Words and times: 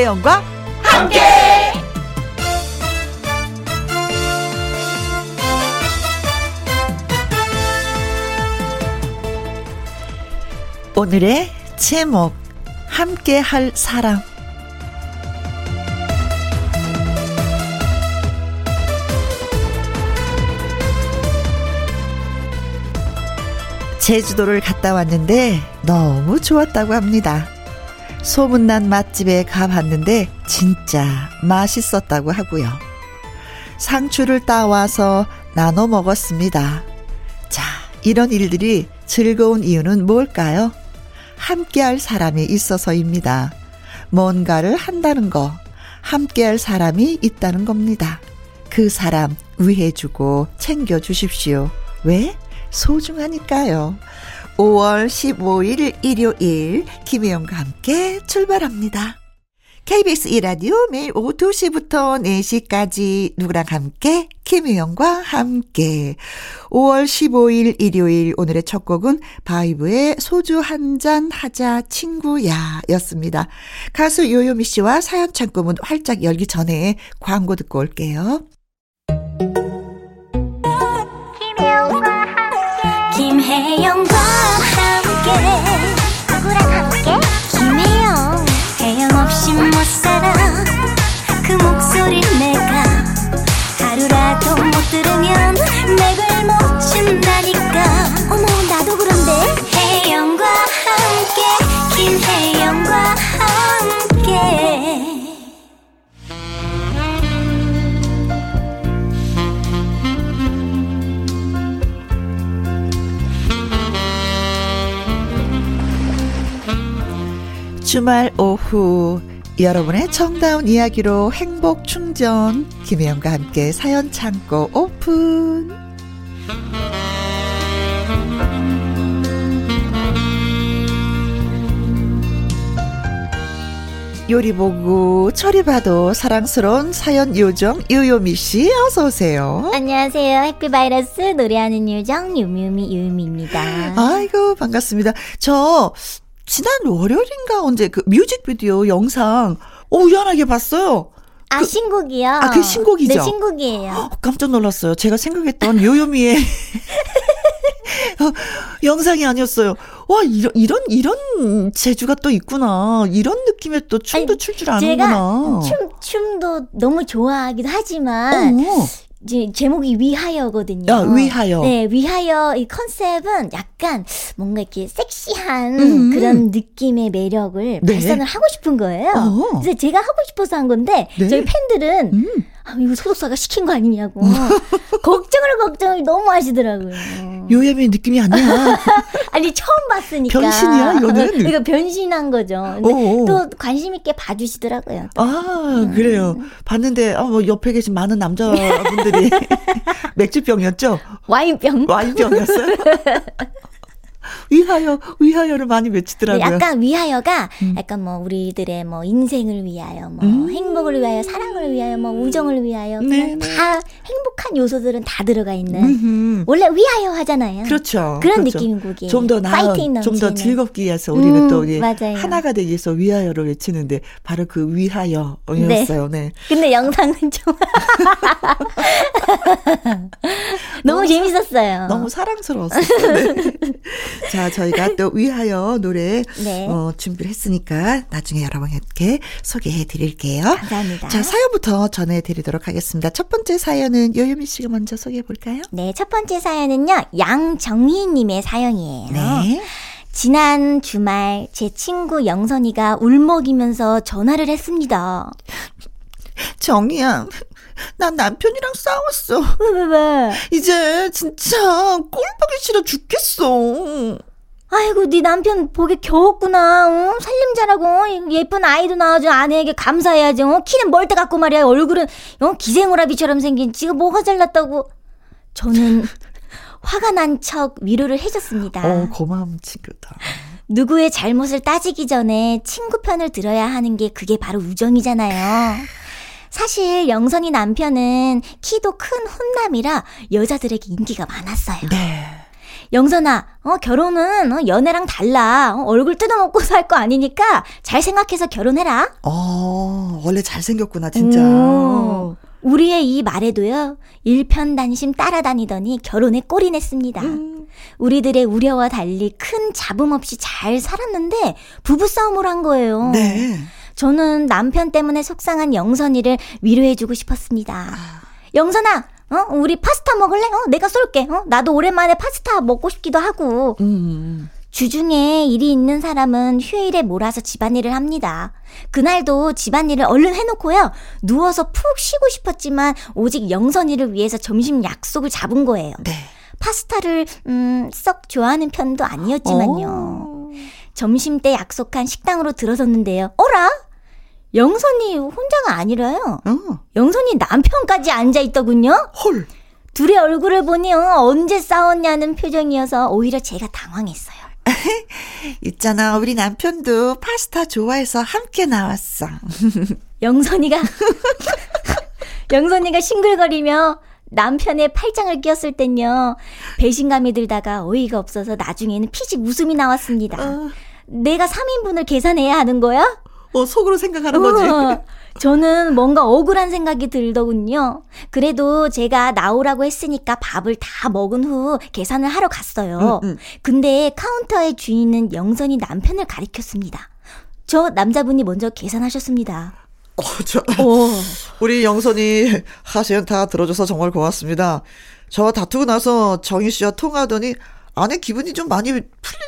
김혜영과 0.00 0.42
함께. 0.82 1.20
오늘의 10.96 11.50
제목 11.76 12.32
함께 12.88 13.38
할 13.38 13.72
사람 13.74 14.20
제주도를 23.98 24.60
갔다 24.60 24.94
왔는데 24.94 25.60
너무 25.82 26.40
좋았다고 26.40 26.94
합니다. 26.94 27.59
소문난 28.22 28.88
맛집에 28.88 29.44
가봤는데 29.44 30.28
진짜 30.46 31.30
맛있었다고 31.42 32.30
하고요. 32.32 32.68
상추를 33.78 34.44
따와서 34.44 35.26
나눠 35.54 35.86
먹었습니다. 35.86 36.82
자, 37.48 37.62
이런 38.02 38.30
일들이 38.30 38.86
즐거운 39.06 39.64
이유는 39.64 40.06
뭘까요? 40.06 40.72
함께할 41.36 41.98
사람이 41.98 42.44
있어서입니다. 42.44 43.52
뭔가를 44.10 44.76
한다는 44.76 45.30
거, 45.30 45.52
함께할 46.02 46.58
사람이 46.58 47.18
있다는 47.22 47.64
겁니다. 47.64 48.20
그 48.68 48.88
사람 48.88 49.34
위해주고 49.58 50.48
챙겨주십시오. 50.58 51.70
왜? 52.04 52.36
소중하니까요. 52.70 53.96
5월 54.56 55.06
15일 55.06 55.94
일요일 56.02 56.84
김혜영과 57.04 57.56
함께 57.56 58.20
출발합니다. 58.26 59.16
KBS 59.86 60.28
이라디오 60.28 60.74
매일 60.92 61.10
오후 61.16 61.32
2시부터 61.32 62.22
4시까지 62.22 63.32
누구랑 63.38 63.64
함께 63.68 64.28
김혜영과 64.44 65.22
함께 65.22 66.16
5월 66.70 67.04
15일 67.04 67.76
일요일 67.80 68.34
오늘의 68.36 68.62
첫 68.64 68.84
곡은 68.84 69.20
바이브의 69.44 70.16
소주 70.18 70.60
한 70.60 70.98
잔 71.00 71.30
하자 71.32 71.82
친구야 71.88 72.82
였습니다. 72.90 73.48
가수 73.94 74.30
요요미 74.30 74.64
씨와 74.64 75.00
사연 75.00 75.32
창구문 75.32 75.76
활짝 75.80 76.22
열기 76.22 76.46
전에 76.46 76.96
광고 77.18 77.56
듣고 77.56 77.78
올게요. 77.78 78.42
김혜영과 83.16 84.19
함께 85.42 85.69
주말 117.90 118.30
오후 118.38 119.20
여러분의 119.58 120.12
정다운 120.12 120.68
이야기로 120.68 121.32
행복 121.32 121.88
충전 121.88 122.68
김혜영과 122.84 123.32
함께 123.32 123.72
사연 123.72 124.12
창고 124.12 124.70
오픈 124.72 125.68
요리 134.30 134.52
보고 134.52 135.32
처리 135.32 135.64
봐도 135.64 136.14
사랑스러운 136.14 136.92
사연 136.92 137.36
요정 137.36 137.82
요요미 137.90 138.36
씨 138.36 138.70
어서 138.86 139.06
오세요. 139.06 139.68
안녕하세요. 139.74 140.42
해피 140.42 140.68
바이러스 140.68 141.22
노래하는 141.22 141.90
요정 141.90 142.38
유미유미 142.38 142.96
유미입니다. 142.96 143.94
아이고 143.96 144.54
반갑습니다. 144.54 145.12
저 145.40 145.92
지난 146.50 146.72
월요일인가 146.84 147.62
언제 147.62 147.86
그 147.86 148.02
뮤직비디오 148.06 148.88
영상 148.88 149.56
오 149.88 150.00
우연하게 150.00 150.46
봤어요. 150.46 151.12
아 151.48 151.60
그, 151.60 151.64
신곡이요? 151.64 152.28
아 152.28 152.50
그 152.50 152.60
신곡이죠. 152.60 153.14
네 153.14 153.20
신곡이에요. 153.22 153.92
어, 153.92 154.10
깜짝 154.20 154.50
놀랐어요. 154.50 154.96
제가 154.96 155.16
생각했던 155.16 155.80
요요미의 155.80 156.36
어, 156.38 158.32
영상이 158.82 159.24
아니었어요. 159.24 159.74
와 160.08 160.22
이런 160.24 160.50
이런 160.56 160.80
이런 160.88 161.72
재주가 161.72 162.16
또 162.16 162.30
있구나. 162.30 163.04
이런 163.12 163.36
느낌의 163.46 163.82
또 163.88 164.00
춤도 164.00 164.36
출 164.36 164.56
줄 164.56 164.70
아는구나. 164.70 165.60
제가 165.62 165.78
춤 165.78 165.88
춤도 166.00 166.66
너무 166.72 167.06
좋아하기도 167.06 167.68
하지만 167.70 168.58
어. 168.58 168.86
이제 169.22 169.52
제목이 169.52 169.96
위하여거든요. 169.98 170.90
야, 170.90 171.00
위하여. 171.00 171.60
네, 171.60 171.86
위하여 171.90 172.54
이 172.56 172.66
컨셉은 172.66 173.52
약간 173.52 174.04
뭔가 174.36 174.62
이렇게 174.62 174.86
섹시한 174.86 175.78
음. 175.78 176.10
그런 176.10 176.50
느낌의 176.50 177.10
매력을 177.10 177.80
네. 177.82 177.92
발산을 177.92 178.24
하고 178.24 178.44
싶은 178.52 178.78
거예요. 178.78 179.10
어. 179.10 179.60
그래서 179.60 179.76
제가 179.76 179.98
하고 179.98 180.16
싶어서 180.26 180.56
한 180.56 180.68
건데 180.68 181.08
네. 181.18 181.28
저희 181.28 181.44
팬들은 181.44 182.12
음. 182.14 182.26
아, 182.64 182.74
이거 182.78 182.94
소속사가 182.94 183.34
시킨 183.36 183.64
거 183.66 183.72
아니냐고 183.72 184.20
걱정을 185.02 185.58
걱정을 185.58 186.02
너무 186.02 186.30
하시더라고요. 186.30 186.94
요요미 187.50 187.88
느낌이 187.88 188.20
아니야. 188.20 188.76
아니 189.32 189.52
처음 189.52 189.88
봤으니까 189.90 190.38
변신이야, 190.38 190.92
이거는? 190.94 191.48
이거 191.48 191.62
변신한 191.64 192.30
거죠. 192.30 192.62
근데 192.80 192.92
어어. 192.92 193.24
또 193.24 193.50
관심 193.58 193.94
있게 193.94 194.12
봐주시더라고요. 194.12 195.08
아, 195.16 195.90
그래요. 195.94 196.36
봤는데, 196.64 197.14
아, 197.14 197.24
뭐, 197.24 197.44
옆에 197.46 197.72
계신 197.72 197.94
많은 197.94 198.18
남자분들이 198.18 199.30
맥주병이었죠? 200.14 201.00
와인병. 201.26 201.86
와인병이었어요? 201.88 202.76
위하여, 204.50 204.98
위하여를 205.18 205.66
많이 205.66 205.88
외치더라고요. 205.88 206.44
약간 206.44 206.80
위하여가 206.80 207.48
음. 207.62 207.74
약간 207.76 208.02
뭐 208.02 208.18
우리들의 208.18 208.84
뭐 208.84 209.04
인생을 209.04 209.64
위하여 209.64 210.08
뭐 210.10 210.24
음. 210.24 210.50
행복을 210.50 211.00
위하여 211.00 211.22
사랑을 211.22 211.72
위하여 211.72 211.96
뭐 211.96 212.10
우정을 212.12 212.62
위하여 212.62 213.00
네, 213.00 213.36
네. 213.36 213.56
다 213.56 213.80
행복한 214.04 214.56
요소들은 214.56 215.04
다 215.04 215.24
들어가 215.24 215.52
있는 215.54 215.82
음흠. 215.84 216.44
원래 216.46 216.68
위하여 216.72 217.10
하잖아요. 217.12 217.64
그렇죠. 217.64 218.18
그런 218.22 218.38
그렇죠. 218.40 218.58
느낌인 218.58 218.80
곡이에요. 218.80 219.10
좀 219.10 219.26
더 219.26 219.38
나은, 219.40 220.00
좀 220.02 220.18
더. 220.18 220.34
즐겁기 220.34 220.82
위해서 220.84 221.12
우리는 221.12 221.42
음, 221.44 221.48
또 221.48 221.60
우리. 221.60 221.78
하나가 221.80 222.52
되기 222.52 222.68
위해서 222.68 222.90
위하여를 222.90 223.46
외치는데 223.46 224.00
바로 224.24 224.44
그 224.46 224.74
위하여였어요. 224.74 226.08
네. 226.10 226.32
근데 226.48 226.72
영상은 226.72 227.14
좀 227.30 227.54
너무 230.84 231.06
재밌었어요. 231.06 231.86
너무 231.88 232.08
사랑스러웠어요. 232.08 232.80
네. 233.12 233.34
자, 234.30 234.50
저희가 234.50 234.96
또 234.96 235.10
위하여 235.14 235.78
노래 235.80 236.22
네. 236.44 236.66
어, 236.68 236.92
준비를 236.96 237.30
했으니까 237.30 238.04
나중에 238.10 238.42
여러분께 238.42 239.20
소개해 239.42 239.84
드릴게요. 239.84 240.42
감사합니다. 240.44 241.08
자, 241.08 241.22
사연부터 241.22 241.88
전해 241.88 242.20
드리도록 242.20 242.68
하겠습니다. 242.68 243.10
첫 243.10 243.28
번째 243.28 243.58
사연은 243.58 244.16
요요미 244.16 244.46
씨가 244.46 244.68
먼저 244.68 244.96
소개해 244.96 245.22
볼까요? 245.22 245.62
네, 245.70 245.92
첫 245.96 246.08
번째 246.08 246.40
사연은요. 246.40 247.04
양정희 247.18 248.08
님의 248.08 248.42
사연이에요. 248.42 249.10
네. 249.12 249.62
지난 250.12 250.82
주말 250.82 251.48
제 251.52 251.70
친구 251.70 252.26
영선이가 252.26 252.98
울먹이면서 253.00 254.00
전화를 254.00 254.48
했습니다. 254.48 255.30
정이야. 256.58 257.26
난 257.96 258.16
남편이랑 258.16 258.72
싸웠어. 258.74 259.40
왜, 259.60 259.70
왜, 259.70 259.84
왜? 259.84 260.30
이제 260.52 261.10
진짜 261.10 261.56
꼴 261.58 262.10
보기 262.10 262.54
싫어 262.60 262.82
죽겠어. 262.82 264.18
아이고, 264.72 265.06
네 265.06 265.20
남편 265.20 265.72
보기 265.72 265.96
겨웠구나. 265.96 266.88
어? 266.88 267.18
살림 267.20 267.54
잘하고 267.56 268.32
예쁜 268.32 268.64
아이도 268.64 268.94
낳아준 268.94 269.28
아내에게 269.28 269.72
감사해야지. 269.72 270.42
어? 270.42 270.60
키는 270.64 270.90
멀대 270.90 271.14
같고 271.16 271.38
말이야. 271.38 271.64
얼굴은 271.64 272.06
어? 272.40 272.52
기생오라비처럼 272.52 273.40
생긴 273.40 273.72
지가 273.72 273.94
뭐가 273.94 274.22
잘났다고. 274.22 274.88
저는 275.54 276.04
화가 276.82 277.10
난 277.10 277.40
척 277.40 277.74
위로를 277.80 278.18
해줬습니다. 278.20 278.80
어, 278.86 279.08
고마운 279.12 279.58
친구다. 279.60 280.16
누구의 280.68 281.10
잘못을 281.10 281.60
따지기 281.60 282.06
전에 282.06 282.60
친구 282.64 283.00
편을 283.02 283.30
들어야 283.30 283.66
하는 283.66 283.96
게 283.96 284.08
그게 284.08 284.36
바로 284.36 284.60
우정이잖아요. 284.60 285.76
사실 286.50 287.08
영선이 287.08 287.50
남편은 287.50 288.42
키도 288.60 288.92
큰 288.98 289.26
훈남이라 289.26 290.04
여자들에게 290.32 290.84
인기가 290.92 291.26
많았어요. 291.26 291.88
네. 291.90 292.24
영선아, 292.92 293.46
어, 293.62 293.76
결혼은, 293.76 294.50
어, 294.52 294.58
연애랑 294.66 295.06
달라. 295.06 295.74
어, 295.76 295.84
얼굴 295.84 296.16
뜯어먹고 296.16 296.58
살 296.60 296.88
거 296.88 296.96
아니니까 296.96 297.64
잘 297.84 298.02
생각해서 298.02 298.46
결혼해라. 298.48 299.08
어, 299.22 300.20
원래 300.24 300.42
잘생겼구나, 300.42 301.10
진짜. 301.10 301.38
음, 301.38 302.34
우리의 302.62 303.08
이 303.08 303.22
말에도요, 303.22 303.96
일편단심 304.24 305.14
따라다니더니 305.14 306.00
결혼에 306.02 306.42
꼴이 306.46 306.70
냈습니다. 306.72 307.22
음. 307.22 307.66
우리들의 307.98 308.44
우려와 308.44 308.88
달리 308.88 309.32
큰 309.38 309.72
잡음 309.72 310.10
없이 310.10 310.36
잘 310.36 310.80
살았는데 310.80 311.54
부부싸움을 311.84 312.44
한 312.44 312.62
거예요. 312.62 313.10
네. 313.12 313.56
저는 314.00 314.46
남편 314.46 314.92
때문에 314.92 315.22
속상한 315.22 315.74
영선이를 315.74 316.38
위로해주고 316.62 317.12
싶었습니다. 317.12 317.74
아. 317.74 318.20
영선아, 318.54 319.04
어? 319.28 319.36
우리 319.50 319.76
파스타 319.76 320.16
먹을래? 320.16 320.46
어? 320.46 320.64
내가 320.68 320.88
쏠게. 320.88 321.26
어? 321.28 321.44
나도 321.46 321.74
오랜만에 321.74 322.14
파스타 322.14 322.62
먹고 322.62 322.88
싶기도 322.88 323.18
하고. 323.18 323.76
음. 323.80 324.48
주중에 324.70 325.44
일이 325.44 325.70
있는 325.70 326.00
사람은 326.00 326.62
휴일에 326.62 327.02
몰아서 327.02 327.42
집안일을 327.42 327.94
합니다. 327.94 328.54
그날도 328.90 329.52
집안일을 329.52 330.06
얼른 330.06 330.34
해놓고요. 330.34 330.92
누워서 331.20 331.64
푹 331.64 331.98
쉬고 331.98 332.26
싶었지만 332.30 332.94
오직 333.14 333.50
영선이를 333.50 334.14
위해서 334.14 334.38
점심 334.38 334.82
약속을 334.82 335.28
잡은 335.28 335.66
거예요. 335.66 335.92
네. 335.98 336.12
파스타를 336.58 337.26
음, 337.48 337.90
썩 337.92 338.30
좋아하는 338.30 338.70
편도 338.70 339.04
아니었지만요. 339.04 339.86
오. 339.86 340.52
점심 340.94 341.40
때 341.40 341.52
약속한 341.52 342.06
식당으로 342.06 342.52
들어섰는데요. 342.52 343.32
어라? 343.36 343.68
영선이 344.54 345.16
혼자가 345.16 345.74
아니라요. 345.74 346.40
어. 346.44 346.78
영선이 346.96 347.36
남편까지 347.36 348.10
앉아 348.10 348.40
있더군요. 348.40 348.92
헐. 349.24 349.46
둘의 349.94 350.16
얼굴을 350.18 350.64
보니 350.64 350.92
어, 350.92 351.16
언제 351.18 351.58
싸웠냐는 351.58 352.34
표정이어서 352.34 353.10
오히려 353.10 353.38
제가 353.40 353.68
당황했어요. 353.68 354.36
있잖아, 355.62 356.16
우리 356.16 356.34
남편도 356.34 357.16
파스타 357.16 357.64
좋아해서 357.64 358.20
함께 358.20 358.66
나왔어. 358.66 359.26
영선이가 360.22 360.78
영선이가 362.52 363.00
싱글거리며 363.00 364.00
남편의 364.32 364.92
팔짱을 364.92 365.40
끼었을 365.40 365.72
땐요 365.72 366.36
배신감이 366.78 367.32
들다가 367.32 367.84
어이가 367.84 368.18
없어서 368.18 368.54
나중에는 368.54 369.08
피식 369.10 369.40
웃음이 369.40 369.74
나왔습니다. 369.74 370.36
어. 370.40 370.70
내가 371.06 371.46
3인분을 371.46 372.06
계산해야 372.06 372.56
하는 372.56 372.80
거야? 372.80 373.04
어, 373.52 373.66
속으로 373.66 373.96
생각하는 373.96 374.40
거지. 374.40 374.68
어, 374.68 375.02
저는 375.38 375.94
뭔가 375.94 376.26
억울한 376.26 376.70
생각이 376.70 377.08
들더군요. 377.08 378.02
그래도 378.30 378.88
제가 378.88 379.32
나오라고 379.32 379.84
했으니까 379.84 380.36
밥을 380.36 380.76
다 380.76 381.08
먹은 381.08 381.44
후 381.44 381.78
계산을 381.92 382.28
하러 382.28 382.48
갔어요. 382.48 383.20
음, 383.22 383.30
음. 383.30 383.38
근데 383.62 384.10
카운터의 384.16 384.74
주인은 384.74 385.32
영선이 385.32 385.78
남편을 385.78 386.26
가리켰습니다. 386.26 387.08
저 387.66 387.90
남자분이 387.90 388.44
먼저 388.44 388.70
계산하셨습니다. 388.70 389.74
어, 390.16 390.22
저, 390.44 390.58
어. 390.78 391.08
우리 391.60 391.84
영선이 391.84 392.62
하시연 392.82 393.24
다 393.24 393.46
들어줘서 393.46 393.86
정말 393.86 394.10
고맙습니다. 394.10 394.82
저와 395.28 395.52
다투고 395.52 395.84
나서 395.84 396.40
정희 396.40 396.70
씨와 396.70 396.90
통화하더니 396.90 397.54
아내 397.94 398.16
기분이 398.18 398.52
좀 398.52 398.68
많이 398.68 398.90
풀린 398.92 399.04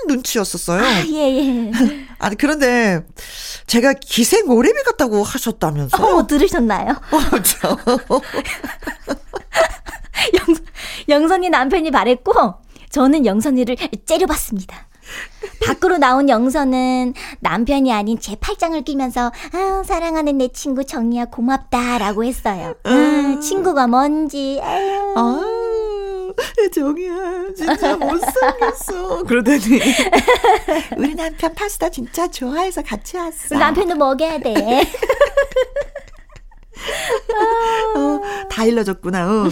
눈치였었어요. 0.09 0.83
아, 0.83 1.07
예, 1.07 1.13
예. 1.13 1.73
아니, 2.19 2.37
그런데 2.37 3.05
제가 3.67 3.95
기생 3.95 4.49
오래미 4.51 4.83
같다고 4.83 5.23
하셨다면서. 5.23 5.97
어, 6.05 6.27
들으셨나요? 6.27 6.91
어, 6.91 7.21
저. 7.43 7.79
영, 10.39 10.57
영선이 11.09 11.51
남편이 11.51 11.91
말했고, 11.91 12.55
저는 12.91 13.27
영선이를 13.27 13.77
째려봤습니다. 14.05 14.89
밖으로 15.67 15.99
나온 15.99 16.29
영선은 16.29 17.15
남편이 17.41 17.93
아닌 17.93 18.19
제 18.21 18.37
팔짱을 18.37 18.83
끼면서 18.83 19.33
아, 19.53 19.83
사랑하는 19.85 20.39
내 20.39 20.49
친구 20.49 20.85
정이야 20.85 21.27
고맙다라고 21.27 22.25
했어요. 22.25 22.75
아, 22.85 22.91
음. 22.91 23.41
친구가 23.41 23.87
뭔지. 23.89 24.61
아유. 24.63 25.15
아. 25.17 25.62
정이야 26.73 27.15
진짜 27.57 27.97
못생겼어 27.97 29.23
그러더니 29.25 29.61
우리 30.97 31.15
남편 31.15 31.55
파스타 31.55 31.89
진짜 31.91 32.29
좋아해서 32.29 32.83
같이 32.83 33.17
왔어 33.17 33.57
남편도 33.59 33.95
먹여야 33.97 34.39
돼 34.39 34.55
어, 37.95 38.21
다 38.51 38.65
일러줬구나. 38.65 39.31
어. 39.31 39.45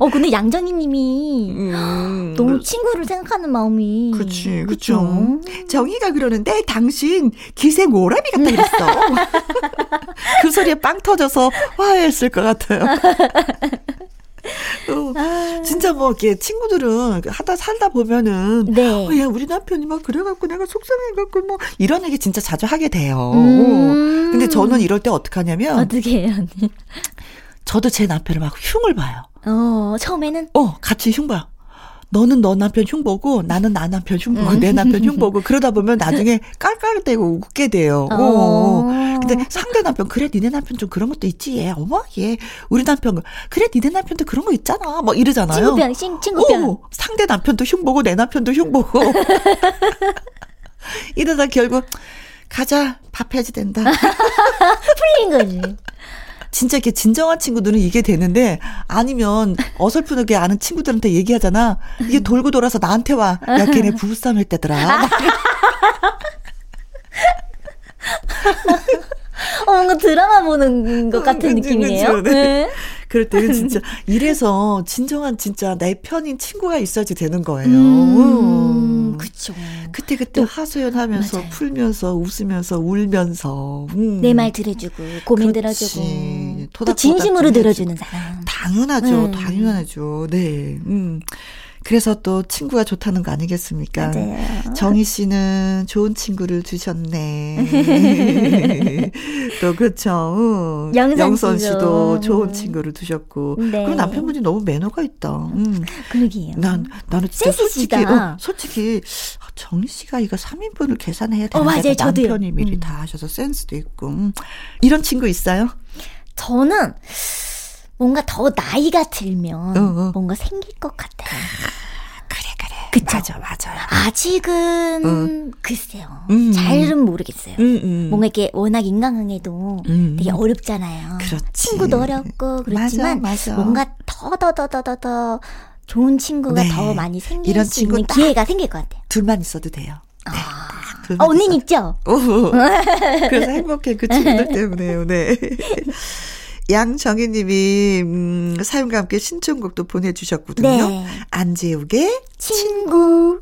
어, 0.00 0.10
근데 0.10 0.32
양정희님이 0.32 1.50
음, 1.50 2.34
너무 2.36 2.60
친구를 2.60 3.04
생각하는 3.04 3.50
마음이. 3.52 4.12
그렇지, 4.14 4.64
그렇죠. 4.66 5.40
정희가 5.68 6.12
그러는데 6.12 6.62
당신 6.66 7.30
기생 7.54 7.92
오라비 7.94 8.30
같다 8.30 8.50
그랬어. 8.50 8.70
그 10.42 10.50
소리에 10.50 10.74
빵 10.76 10.98
터져서 11.00 11.50
화해했을 11.76 12.30
것 12.30 12.42
같아요. 12.42 12.86
어, 14.92 15.12
아. 15.16 15.62
진짜 15.62 15.92
뭐 15.92 16.08
이렇게 16.08 16.38
친구들은 16.38 17.22
하다 17.26 17.56
살다 17.56 17.88
보면은 17.90 18.66
네. 18.66 18.88
어, 18.88 19.18
야 19.18 19.26
우리 19.26 19.46
남편이 19.46 19.86
막 19.86 20.02
그래갖고 20.02 20.46
내가 20.46 20.66
속상해갖고 20.66 21.46
뭐 21.46 21.58
이런 21.78 22.04
얘기 22.04 22.18
진짜 22.18 22.40
자주 22.40 22.66
하게 22.66 22.88
돼요. 22.88 23.32
음. 23.34 24.30
근데 24.30 24.48
저는 24.48 24.80
이럴 24.80 25.00
때 25.00 25.10
어떻게 25.10 25.40
하냐면 25.40 25.78
어떻게 25.78 26.22
해요 26.22 26.34
언니? 26.38 26.70
저도 27.64 27.88
제 27.90 28.06
남편을 28.06 28.40
막 28.40 28.54
흉을 28.56 28.94
봐요. 28.94 29.22
어 29.46 29.96
처음에는 29.98 30.50
어 30.54 30.76
같이 30.80 31.10
흉 31.10 31.26
봐요. 31.26 31.49
너는 32.10 32.40
너 32.40 32.54
남편 32.54 32.84
흉보고 32.86 33.42
나는 33.42 33.72
나 33.72 33.86
남편 33.86 34.18
흉보고 34.18 34.54
내 34.54 34.72
남편 34.72 35.04
흉보고 35.04 35.42
그러다 35.42 35.70
보면 35.70 35.98
나중에 35.98 36.40
깔깔대고 36.58 37.24
웃게 37.24 37.68
돼요. 37.68 38.08
어. 38.10 38.16
어. 38.16 39.20
근데 39.20 39.44
상대 39.48 39.82
남편 39.82 40.08
그래 40.08 40.28
니네 40.32 40.50
남편 40.50 40.76
좀 40.76 40.88
그런 40.88 41.08
것도 41.08 41.26
있지 41.26 41.58
얘 41.58 41.70
어머 41.70 42.02
얘 42.18 42.36
우리 42.68 42.84
남편 42.84 43.22
그래 43.48 43.66
니네 43.72 43.90
남편도 43.90 44.24
그런 44.24 44.44
거 44.44 44.52
있잖아 44.52 45.02
막 45.02 45.16
이러잖아요. 45.16 45.76
친구편 45.76 46.20
친구편. 46.20 46.64
어, 46.64 46.80
상대 46.90 47.26
남편도 47.26 47.64
흉보고 47.64 48.02
내 48.02 48.14
남편도 48.14 48.52
흉보고 48.52 49.00
이러다 51.14 51.46
결국 51.46 51.84
가자 52.48 52.98
밥 53.12 53.32
해야지 53.34 53.52
된다. 53.52 53.82
풀린 54.96 55.30
거지. 55.38 55.76
진짜 56.50 56.76
이렇게 56.76 56.90
진정한 56.90 57.38
친구들은 57.38 57.78
이게 57.78 58.02
되는데 58.02 58.58
아니면 58.88 59.56
어설프게 59.78 60.36
아는 60.36 60.58
친구들한테 60.58 61.12
얘기하잖아. 61.12 61.78
이게 62.00 62.20
돌고 62.20 62.50
돌아서 62.50 62.78
나한테 62.78 63.14
와. 63.14 63.38
야, 63.48 63.66
걔네 63.66 63.92
부부싸움 63.92 64.36
할 64.36 64.44
때더라. 64.44 65.08
어, 69.66 69.72
뭔가 69.72 69.96
드라마 69.96 70.42
보는 70.42 71.10
것 71.10 71.22
같은 71.22 71.54
그치, 71.54 71.76
느낌이에요. 71.76 72.22
그치, 72.22 72.34
네. 72.34 72.42
네. 72.42 72.70
그럴 73.08 73.28
때는 73.28 73.52
진짜 73.52 73.80
이래서 74.06 74.84
진정한 74.86 75.36
진짜 75.36 75.76
내 75.76 75.94
편인 75.94 76.38
친구가 76.38 76.78
있어야지 76.78 77.14
되는 77.14 77.42
거예요. 77.42 77.68
음, 77.68 78.79
그쵸. 79.20 79.54
그때 79.92 80.16
그때 80.16 80.44
하소연하면서 80.46 81.36
맞아요. 81.38 81.50
풀면서 81.50 82.14
웃으면서 82.14 82.78
울면서 82.78 83.86
음. 83.94 84.20
내말 84.20 84.52
들어주고 84.52 85.02
고민 85.24 85.52
그렇지. 85.52 85.86
들어주고 85.94 86.84
또 86.84 86.94
진심으로 86.94 87.50
들어주는 87.52 87.94
사람. 87.96 88.40
당연하죠, 88.44 89.26
음. 89.26 89.30
당연하죠. 89.32 90.26
네. 90.30 90.78
음. 90.86 91.20
그래서 91.82 92.20
또 92.22 92.42
친구가 92.42 92.84
좋다는 92.84 93.22
거 93.22 93.32
아니겠습니까? 93.32 94.08
맞아요. 94.08 94.74
정희 94.74 95.02
씨는 95.02 95.84
좋은 95.86 96.14
친구를 96.14 96.62
주셨네. 96.62 97.66
또 99.60 99.74
그렇죠. 99.74 100.92
영선 100.94 101.58
씨도 101.58 102.20
좋은 102.20 102.52
친구를 102.52 102.92
두셨고. 102.92 103.56
네. 103.58 103.84
그럼 103.84 103.96
남편분이 103.96 104.40
너무 104.40 104.62
매너가 104.62 105.02
있다. 105.02 105.34
음. 105.54 105.82
그러게요. 106.10 106.52
난 106.56 106.86
나는 107.08 107.28
진짜 107.30 107.50
솔직히 107.52 107.96
어, 107.96 108.36
솔직히 108.38 109.00
정희 109.54 109.86
씨가 109.88 110.20
이거 110.20 110.36
3인분을 110.36 110.98
계산해야 110.98 111.48
되는데 111.48 111.58
어, 111.58 111.64
맞아요. 111.64 111.94
남편이 111.98 112.52
미리 112.52 112.74
음. 112.74 112.80
다 112.80 113.00
하셔서 113.00 113.26
센스도 113.26 113.76
있고. 113.76 114.08
음. 114.08 114.32
이런 114.82 115.02
친구 115.02 115.26
있어요? 115.28 115.68
저는 116.36 116.94
뭔가 118.00 118.22
더 118.24 118.50
나이가 118.56 119.04
들면 119.04 119.76
어, 119.76 119.80
어. 120.08 120.10
뭔가 120.14 120.34
생길 120.34 120.72
것 120.80 120.96
같아요. 120.96 121.38
그래 122.28 122.42
그래. 122.58 122.74
그쵸? 122.92 123.18
맞아 123.18 123.38
맞아. 123.38 123.70
아직은 124.06 125.04
음. 125.04 125.50
글쎄요. 125.60 126.08
음. 126.30 126.50
잘은 126.50 127.04
모르겠어요. 127.04 127.56
음, 127.58 127.80
음, 127.84 128.06
뭔가 128.08 128.24
이렇게 128.26 128.50
워낙 128.54 128.80
인간관계도 128.86 129.82
음. 129.86 130.16
되게 130.18 130.30
어렵잖아요. 130.30 131.18
그렇지. 131.18 131.44
친구도 131.52 132.00
어렵고 132.00 132.62
그렇지만 132.62 133.20
맞아, 133.20 133.50
맞아. 133.50 133.54
뭔가 133.62 133.84
더 134.06 134.34
더 134.36 134.52
더 134.54 134.66
더 134.66 134.82
더더 134.82 135.40
좋은 135.84 136.16
친구가 136.16 136.62
네. 136.62 136.68
더 136.70 136.94
많이 136.94 137.20
생길 137.20 137.50
이런 137.50 137.66
수 137.66 137.82
있는 137.82 138.04
기회가 138.06 138.46
생길 138.46 138.68
것 138.68 138.78
같아요. 138.78 139.02
둘만 139.10 139.42
있어도 139.42 139.68
돼요. 139.68 139.94
네. 140.24 140.38
아. 140.38 140.70
어, 141.18 141.26
언니는 141.28 141.56
있죠? 141.56 141.98
그래서 143.28 143.50
행복해 143.50 143.96
그 143.96 144.08
친구들 144.08 144.48
때문에요. 144.54 145.04
네. 145.04 145.36
양정희님이 146.70 148.02
음, 148.04 148.56
사연과 148.62 148.98
함께 148.98 149.18
신청곡도 149.18 149.84
보내주셨거든요. 149.84 150.68
네. 150.68 151.06
안재욱의 151.30 152.22
친구. 152.38 153.40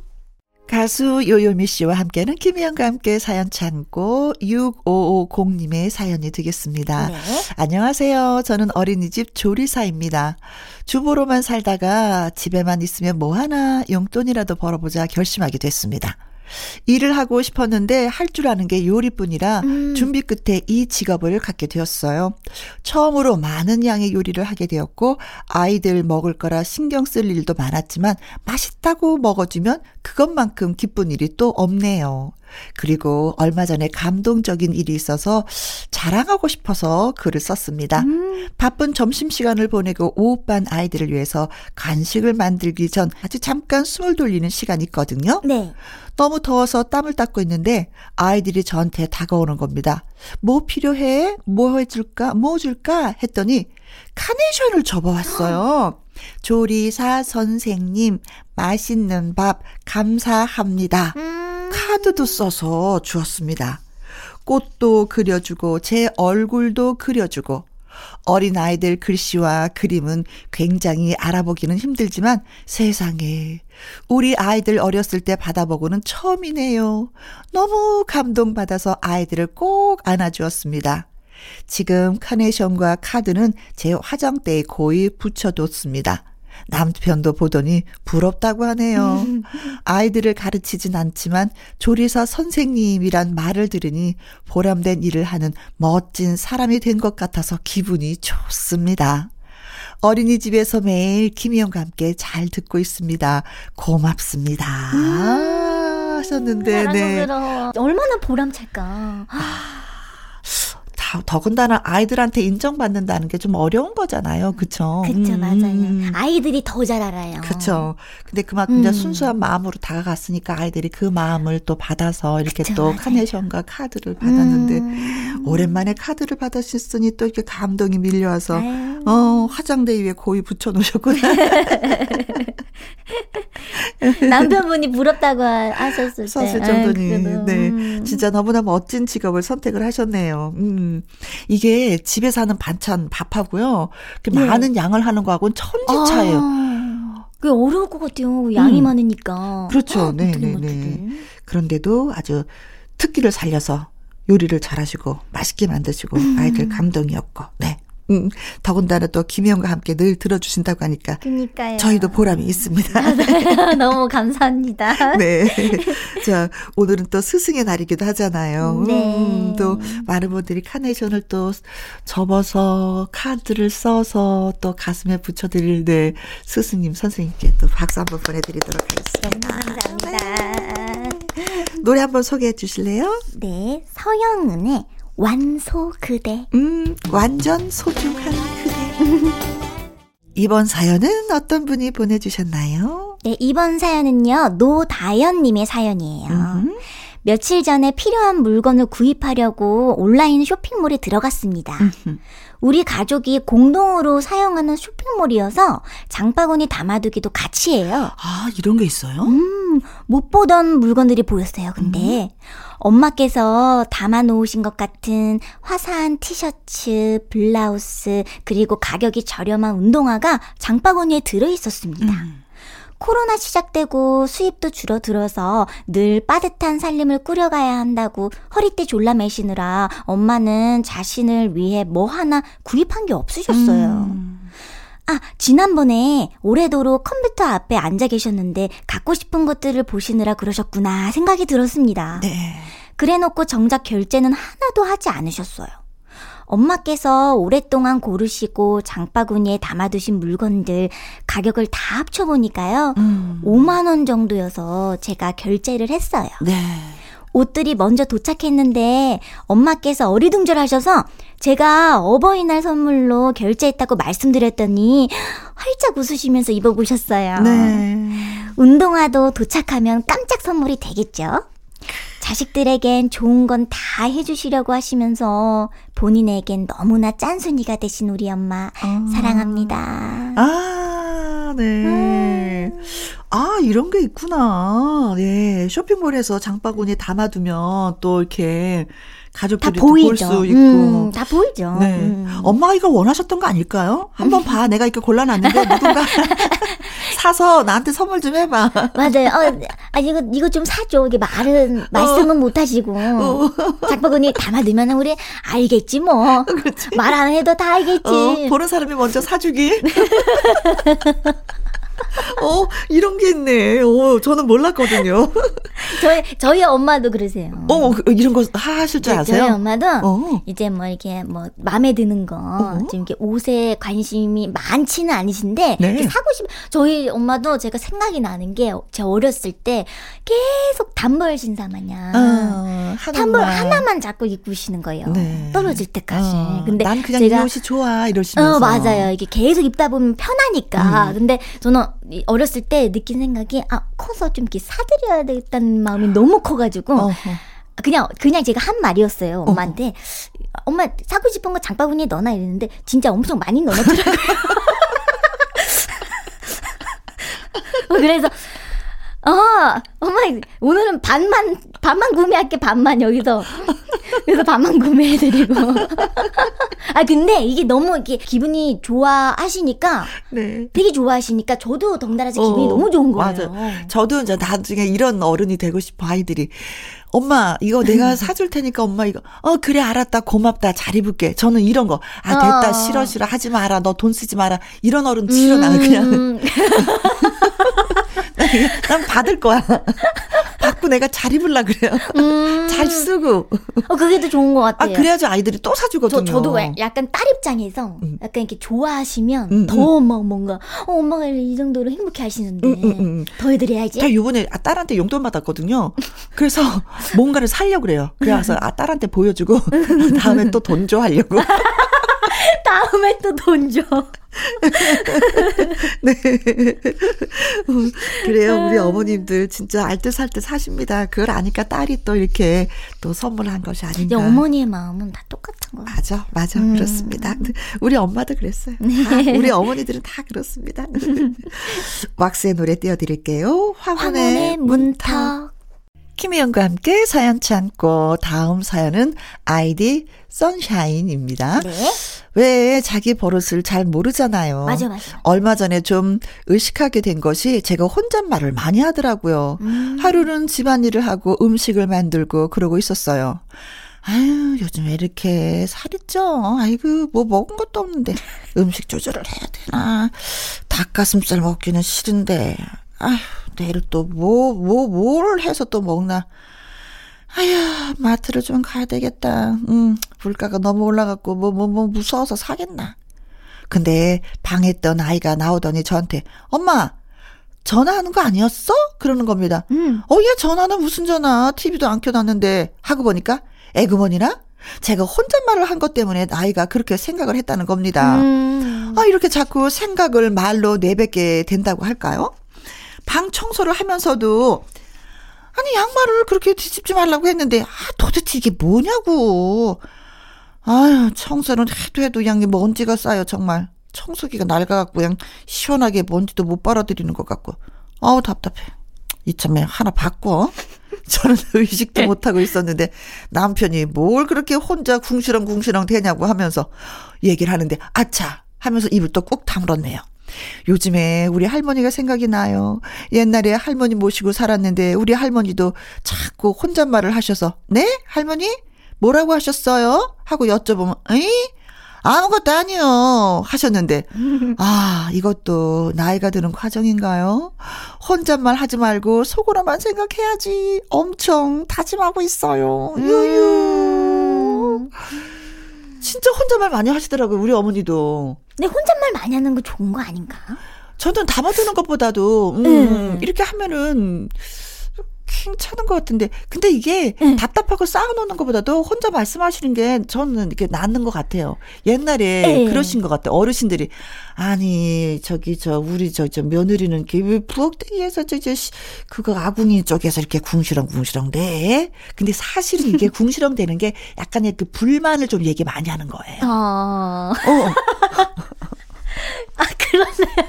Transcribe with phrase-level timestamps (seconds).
[0.69, 7.09] 가수 요요미 씨와 함께하는 김희영과 함께 사연 참고 6550님의 사연이 되겠습니다.
[7.09, 7.15] 네.
[7.57, 8.43] 안녕하세요.
[8.45, 10.37] 저는 어린이집 조리사입니다.
[10.85, 16.19] 주부로만 살다가 집에만 있으면 뭐하나 용돈이라도 벌어보자 결심하게 됐습니다.
[16.87, 19.95] 일을 하고 싶었는데 할 줄 아는 게 요리뿐이라 음.
[19.95, 22.35] 준비 끝에 이 직업을 갖게 되었어요.
[22.83, 28.15] 처음으로 많은 양의 요리를 하게 되었고 아이들 먹을 거라 신경 쓸 일도 많았지만
[28.45, 32.33] 맛있다고 먹어주면 그것만큼 기쁜 일이 또 없네요.
[32.77, 35.47] 그리고 얼마 전에 감동적인 일이 있어서
[35.91, 38.01] 자랑하고 싶어서 글을 썼습니다.
[38.01, 38.49] 음.
[38.57, 45.41] 바쁜 점심시간을 보내고 오후반 아이들을 위해서 간식을 만들기 전 아주 잠깐 숨을 돌리는 시간이 있거든요.
[45.45, 45.73] 네.
[46.17, 50.05] 너무 더워서 땀을 닦고 있는데 아이들이 저한테 다가오는 겁니다.
[50.41, 51.37] 뭐 필요해?
[51.45, 52.35] 뭐 해줄까?
[52.35, 53.15] 뭐 줄까?
[53.23, 53.67] 했더니
[54.15, 56.03] 카네이션을 접어왔어요.
[56.43, 58.19] 조리사 선생님,
[58.57, 61.15] 맛있는 밥 감사합니다.
[61.17, 61.38] 음.
[61.99, 63.81] 카드도 써서 주었습니다.
[64.45, 67.65] 꽃도 그려주고 제 얼굴도 그려주고
[68.25, 73.61] 어린아이들 글씨와 그림은 굉장히 알아보기는 힘들지만 세상에
[74.07, 77.11] 우리 아이들 어렸을 때 받아보고는 처음이네요.
[77.53, 81.09] 너무 감동받아서 아이들을 꼭 안아주었습니다.
[81.67, 86.23] 지금 카네이션과 카드는 제 화장대에 고이 붙여뒀습니다.
[86.69, 89.25] 남편도 보더니 부럽다고 하네요.
[89.85, 97.59] 아이들을 가르치진 않지만 조리사 선생님이란 말을 들으니 보람된 일을 하는 멋진 사람이 된 것 같아서
[97.63, 99.31] 기분이 좋습니다.
[100.01, 103.43] 어린이집에서 매일 김희영과 함께 잘 듣고 있습니다.
[103.77, 104.67] 고맙습니다.
[104.95, 107.21] 음, 하셨는데, 네.
[107.77, 109.27] 얼마나 보람찰까.
[109.29, 109.78] 아.
[111.27, 114.53] 더군다나 아이들한테 인정받는다는 게 좀 어려운 거잖아요.
[114.57, 115.03] 그쵸?
[115.07, 115.41] 그쵸, 음.
[115.41, 116.11] 맞아요.
[116.15, 117.41] 아이들이 더 잘 알아요.
[117.43, 117.95] 그쵸.
[118.25, 118.93] 근데 그만큼 음.
[118.93, 122.97] 순수한 마음으로 다가갔으니까 아이들이 그 마음을 또 받아서 이렇게 그쵸, 또 맞아요.
[122.99, 125.43] 카네이션과 카드를 받았는데, 음.
[125.47, 129.01] 오랜만에 카드를 받으셨으니 또 이렇게 감동이 밀려와서, 아유.
[129.07, 131.19] 어, 화장대 위에 고이 붙여놓으셨구나.
[134.29, 136.27] 남편분이 부럽다고 하셨을 때.
[136.27, 137.09] 썼을 정도니.
[137.45, 137.69] 네.
[137.69, 138.05] 음.
[138.05, 140.55] 진짜 너무나 멋진 직업을 선택을 하셨네요.
[140.57, 140.98] 음.
[141.49, 143.89] 이게 집에서 하는 반찬 밥하고요.
[144.31, 144.47] 네.
[144.47, 146.41] 많은 양을 하는 거하고는 천지 차예요.
[146.43, 148.53] 아, 그게 어려울 것 같아요.
[148.55, 148.85] 양이 음.
[148.85, 149.69] 많으니까.
[149.71, 150.13] 그렇죠.
[150.13, 151.09] 네, 네, 네.
[151.45, 152.45] 그런데도 아주
[152.99, 153.89] 특기를 살려서
[154.29, 156.37] 요리를 잘하시고 맛있게 만드시고 음.
[156.39, 157.79] 아이들 감동이었고, 네.
[158.11, 158.31] 음,
[158.63, 161.17] 더군다나 또 김혜영과 함께 늘 들어주신다고 하니까.
[161.19, 161.77] 그니까요.
[161.77, 163.75] 저희도 보람이 있습니다.
[163.77, 165.17] 너무 감사합니다.
[165.19, 165.47] 네.
[166.25, 168.85] 자, 오늘은 또 스승의 날이기도 하잖아요.
[168.87, 169.17] 네.
[169.17, 171.53] 음, 또 많은 분들이 카네이션을 또
[172.05, 179.49] 접어서 카드를 써서 또 가슴에 붙여드릴 네, 스승님, 선생님께 또 박수 한번 보내드리도록 하겠습니다.
[179.49, 180.11] 감사합니다.
[180.11, 181.09] 네.
[181.83, 183.21] 노래 한번 소개해 주실래요?
[183.37, 183.85] 네.
[183.93, 184.85] 서영은의
[185.19, 186.47] 완소 그대.
[186.55, 188.23] 음, 완전 소중한
[188.63, 189.33] 그대.
[190.37, 193.19] 이번 사연은 어떤 분이 보내주셨나요?
[193.25, 196.29] 네, 이번 사연은요, 노다연님의 사연이에요.
[196.31, 196.79] 음.
[197.23, 201.77] 며칠 전에 필요한 물건을 구입하려고 온라인 쇼핑몰에 들어갔습니다.
[201.81, 202.19] 음흠.
[202.61, 208.11] 우리 가족이 공동으로 사용하는 쇼핑몰이어서 장바구니 담아두기도 같이 해요.
[208.17, 209.23] 아, 이런 게 있어요?
[209.23, 211.99] 음, 못 보던 물건들이 보였어요, 근데.
[211.99, 212.29] 음.
[212.79, 222.07] 엄마께서 담아 놓으신 것 같은 화사한 티셔츠, 블라우스, 그리고 가격이 저렴한 운동화가 장바구니에 들어 있었습니다.
[222.07, 222.45] 음.
[222.99, 232.07] 코로나 시작되고 수입도 줄어들어서 늘 빠듯한 살림을 꾸려가야 한다고 허리띠 졸라매시느라 엄마는 자신을 위해 뭐
[232.07, 234.09] 하나 구입한 게 없으셨어요.
[234.11, 234.48] 음.
[235.09, 242.21] 아, 지난번에 오래도록 컴퓨터 앞에 앉아 계셨는데 갖고 싶은 것들을 보시느라 그러셨구나 생각이 들었습니다.
[242.21, 242.61] 네.
[242.97, 245.69] 그래 놓고 정작 결제는 하나도 하지 않으셨어요.
[246.45, 250.89] 엄마께서 오랫동안 고르시고 장바구니에 담아두신 물건들
[251.27, 252.95] 가격을 다 합쳐보니까요.
[252.99, 253.41] 음.
[253.45, 256.29] 5만원 정도여서 제가 결제를 했어요.
[256.43, 256.55] 네.
[257.33, 261.05] 옷들이 먼저 도착했는데 엄마께서 어리둥절하셔서
[261.41, 265.09] 제가 어버이날 선물로 결제했다고 말씀드렸더니
[265.55, 267.41] 활짝 웃으시면서 입어보셨어요.
[267.41, 267.99] 네.
[268.57, 271.45] 운동화도 도착하면 깜짝 선물이 되겠죠?
[272.21, 279.07] 자식들에겐 좋은 건 다 해주시려고 하시면서 본인에겐 너무나 짠순이가 되신 우리 엄마 아.
[279.15, 279.77] 사랑합니다.
[280.37, 281.65] 아, 네.
[281.65, 282.81] 음.
[283.31, 285.13] 아, 이런 게 있구나.
[285.17, 285.69] 네.
[285.71, 288.87] 쇼핑몰에서 장바구니에 담아두면 또 이렇게
[289.35, 290.59] 가족들이 볼수 있고.
[290.59, 291.77] 음, 다 보이죠.
[291.79, 291.95] 네.
[291.99, 292.41] 음.
[292.43, 294.09] 엄마가 이걸 원하셨던 거 아닐까요?
[294.15, 294.67] 한번 봐.
[294.67, 296.01] 내가 이렇게 골라놨는데 누군가
[297.21, 298.71] 사서 나한테 선물 좀 해봐.
[298.95, 299.29] 맞아요.
[299.29, 299.61] 어,
[299.93, 301.07] 아, 이거, 이거 좀 사줘.
[301.07, 302.35] 이게 말은, 말씀은 어.
[302.41, 302.93] 못 하시고.
[302.97, 303.51] 어.
[303.91, 305.15] 장바구니 담아두면 우리
[305.53, 306.45] 알겠지 뭐.
[306.97, 308.03] 말 안 해도 다 알겠지.
[308.07, 309.83] 어, 보는 사람이 먼저 사주기.
[312.43, 313.81] 어, 이런 게 있네.
[313.81, 315.33] 어, 저는 몰랐거든요.
[316.01, 317.53] 저희, 저희 엄마도 그러세요.
[317.69, 319.39] 어, 그, 이런 거 하실 줄 네, 아세요?
[319.39, 320.43] 저희 엄마도 어.
[320.47, 322.79] 이제 뭐 이렇게 뭐 마음에 드는 거, 어.
[322.91, 326.03] 좀 이렇게 옷에 관심이 많지는 아니신데, 네.
[326.03, 329.85] 사고 싶, 저희 엄마도 제가 생각이 나는 게, 제가 어렸을 때
[330.25, 335.07] 계속 단벌 신사 마냥, 어, 단벌 하나만 자꾸 입고시는 거예요.
[335.09, 335.51] 네.
[335.53, 336.29] 떨어질 때까지.
[336.29, 338.57] 어, 근데 난 그냥 제가, 이 옷이 좋아, 이러시면서.
[338.57, 339.11] 어, 맞아요.
[339.13, 341.11] 이게 계속 입다 보면 편하니까.
[341.11, 341.15] 음.
[341.15, 341.85] 근데 저는
[342.27, 347.31] 어렸을 때 느낀 생각이 아 커서 좀 이렇게 사드려야 되겠다는 마음이 너무 커가지고 어허.
[347.83, 349.93] 그냥 그냥 제가 한 말이었어요 엄마한테 어
[350.65, 354.15] 엄마 사고 싶은 거 장바구니에 넣어놔 이랬는데 진짜 엄청 많이 넣어놨더라고요.
[357.89, 358.29] 어, 그래서
[359.29, 360.21] 어, 엄마,
[360.61, 363.43] 오늘은 반만, 반만 구매할게, 반만, 여기서.
[364.25, 365.55] 그래서 반만 구매해드리고.
[366.95, 370.05] 아, 근데 이게 너무 이렇게 기분이 좋아하시니까.
[370.31, 370.67] 네.
[370.73, 373.27] 되게 좋아하시니까 저도 덩달아 어, 기분이 너무 좋은 거예요.
[373.51, 373.87] 맞아.
[373.89, 376.49] 저도 이제 나중에 이런 어른이 되고 싶어, 아이들이.
[377.11, 381.87] 엄마 이거 내가 사줄 테니까 엄마 이거 어 그래 알았다 고맙다 잘 입을게 저는 이런
[381.87, 382.73] 거 아 됐다 어.
[382.75, 385.61] 싫어 싫어 하지 마라 너 돈 쓰지 마라 이런 어른 싫어 음.
[385.63, 386.39] 나는 그냥
[388.89, 389.65] 난 받을 거야.
[390.61, 391.93] 받고 내가 잘 입을라 그래요.
[392.17, 392.69] 음.
[392.69, 393.49] 잘 쓰고.
[393.89, 394.91] 어, 그게 더 좋은 것 같아요.
[394.91, 396.25] 아, 그래야지 아이들이 또 사주거든요.
[396.25, 398.19] 저, 저도 약간 딸 입장에서 음.
[398.23, 400.27] 약간 이렇게 좋아하시면 음, 더막 음.
[400.27, 404.01] 뭔가, 어, 엄마가 이 정도로 행복해 하시는데 음, 음, 더 해드려야지.
[404.01, 405.93] 제가 요번에 아, 딸한테 용돈 받았거든요.
[406.35, 406.63] 그래서
[407.17, 408.11] 뭔가를 살려고 그래요.
[408.19, 409.59] 그래서 아, 딸한테 보여주고
[410.21, 411.39] 다음에 또 돈 줘 하려고.
[412.65, 413.83] 다음에 또 돈 줘.
[416.03, 416.15] 네.
[418.25, 418.67] 그래요.
[418.69, 421.07] 우리 어머님들 진짜 알뜰살뜰 사십니다.
[421.07, 422.69] 그걸 아니까 딸이 또 이렇게
[423.01, 424.19] 또 선물한 것이 아닌가.
[424.19, 425.87] 어머니의 마음은 다 똑같은 거예요.
[425.87, 426.61] 맞아, 맞아.
[426.61, 426.75] 음.
[426.75, 427.35] 그렇습니다.
[427.81, 428.77] 우리 엄마도 그랬어요.
[428.81, 429.05] 네.
[429.05, 430.87] 다, 우리 어머니들은 다 그렇습니다.
[432.17, 433.75] 왁스의 노래 띄워드릴게요.
[433.79, 435.09] 황혼의, 황혼의 문턱.
[435.09, 435.58] 문턱.
[436.19, 441.61] 김혜영과 함께 사연 참고 다음 사연은 아이디 선샤인입니다.
[441.61, 441.93] 네.
[442.35, 444.65] 왜 자기 버릇을 잘 모르잖아요.
[444.67, 445.21] 맞아, 맞아.
[445.23, 449.59] 얼마 전에 좀 의식하게 된 것이 제가 혼잣말을 많이 하더라고요.
[449.61, 449.99] 음.
[450.01, 453.41] 하루는 집안일을 하고 음식을 만들고 그러고 있었어요.
[454.03, 456.57] 아유, 요즘 왜 이렇게 살이 쪄?
[456.59, 458.15] 아이고, 뭐 먹은 것도 없는데.
[458.57, 460.11] 음식 조절을 해야 되나?
[460.69, 462.57] 닭가슴살 먹기는 싫은데.
[462.99, 463.17] 아휴,
[463.57, 466.27] 내일 또 뭐, 뭐, 뭘 해서 또 먹나.
[467.37, 469.57] 아휴, 마트를 좀 가야 되겠다.
[469.69, 472.97] 음, 물가가 너무 올라갔고, 뭐, 뭐, 뭐, 무서워서 사겠나.
[473.69, 476.93] 근데 방에 있던 아이가 나오더니 저한테, 엄마,
[477.65, 478.73] 전화하는 거 아니었어?
[478.99, 479.65] 그러는 겁니다.
[479.71, 480.03] 음.
[480.09, 481.53] 어, 얘 전화는 무슨 전화?
[481.55, 482.75] TV도 안 켜놨는데.
[482.81, 483.43] 하고 보니까,
[483.75, 484.41] 에그머니나?
[484.81, 488.17] 제가 혼잣말을 한 것 때문에 아이가 그렇게 생각을 했다는 겁니다.
[488.21, 488.95] 음.
[488.97, 492.33] 아, 이렇게 자꾸 생각을 말로 내뱉게 된다고 할까요?
[493.09, 494.65] 방 청소를 하면서도
[495.57, 497.67] 아니 양말을 그렇게 뒤집지 말라고 했는데 아
[497.97, 499.81] 도대체 이게 뭐냐고.
[500.63, 503.69] 아유 청소는 해도 해도 그냥 먼지가 쌓여 정말.
[503.93, 505.17] 청소기가 낡아갖고 그냥
[505.47, 507.55] 시원하게 먼지도 못 빨아들이는 것 같고.
[508.01, 508.67] 아우 답답해.
[509.25, 510.53] 이참에 하나 바꿔.
[511.09, 512.91] 저는 의식도 못하고 있었는데
[513.31, 516.69] 남편이 뭘 그렇게 혼자 궁시렁궁시렁 대냐고 하면서
[517.23, 518.45] 얘기를 하는데 아차!
[518.59, 520.01] 하면서 입을 또 꾹 다물었네요.
[520.69, 522.81] 요즘에 우리 할머니가 생각이 나요.
[523.13, 527.87] 옛날에 할머니 모시고 살았는데 우리 할머니도 자꾸 혼잣말을 하셔서 네?
[528.07, 528.49] 할머니?
[528.99, 530.15] 뭐라고 하셨어요?
[530.25, 531.29] 하고 여쭤보면 에이?
[532.03, 534.05] 아무것도 아니요 하셨는데
[534.59, 537.53] 아 이것도 나이가 드는 과정인가요?
[538.09, 542.95] 혼잣말 하지 말고 속으로만 생각해야지 엄청 다짐하고 있어요.
[542.99, 544.89] 유유.
[544.91, 545.38] 음.
[546.01, 548.37] 진짜 혼잣말 많이 하시더라고요 우리 어머니도.
[548.57, 550.37] 근데 혼잣말 많이 하는 거 좋은 거 아닌가?
[550.97, 553.19] 저는 담아두는 것보다도 음, 음.
[553.23, 554.29] 이렇게 하면은
[555.29, 557.37] 괜찮은 것 같은데 근데 이게 응.
[557.37, 561.57] 답답하고 쌓아놓는 것보다도 혼자 말씀하시는 게 저는 이렇게 낫는 것 같아요.
[561.85, 563.35] 옛날에 에 그러신 것 같아요.
[563.35, 563.89] 어르신들이
[564.35, 568.51] 아니 저기 저 우리 저 저 며느리는 왜 부엌대기에서 저저
[569.09, 571.91] 그거 아궁이 쪽에서 이렇게 궁시렁궁시렁 돼.
[572.15, 576.41] 근데 사실은 이게 궁시렁 되는 게 약간의 그 불만을 좀 얘기 많이 하는 거예요.
[576.45, 577.33] 어.
[577.33, 577.33] 어.
[579.57, 580.49] 아 그러네요.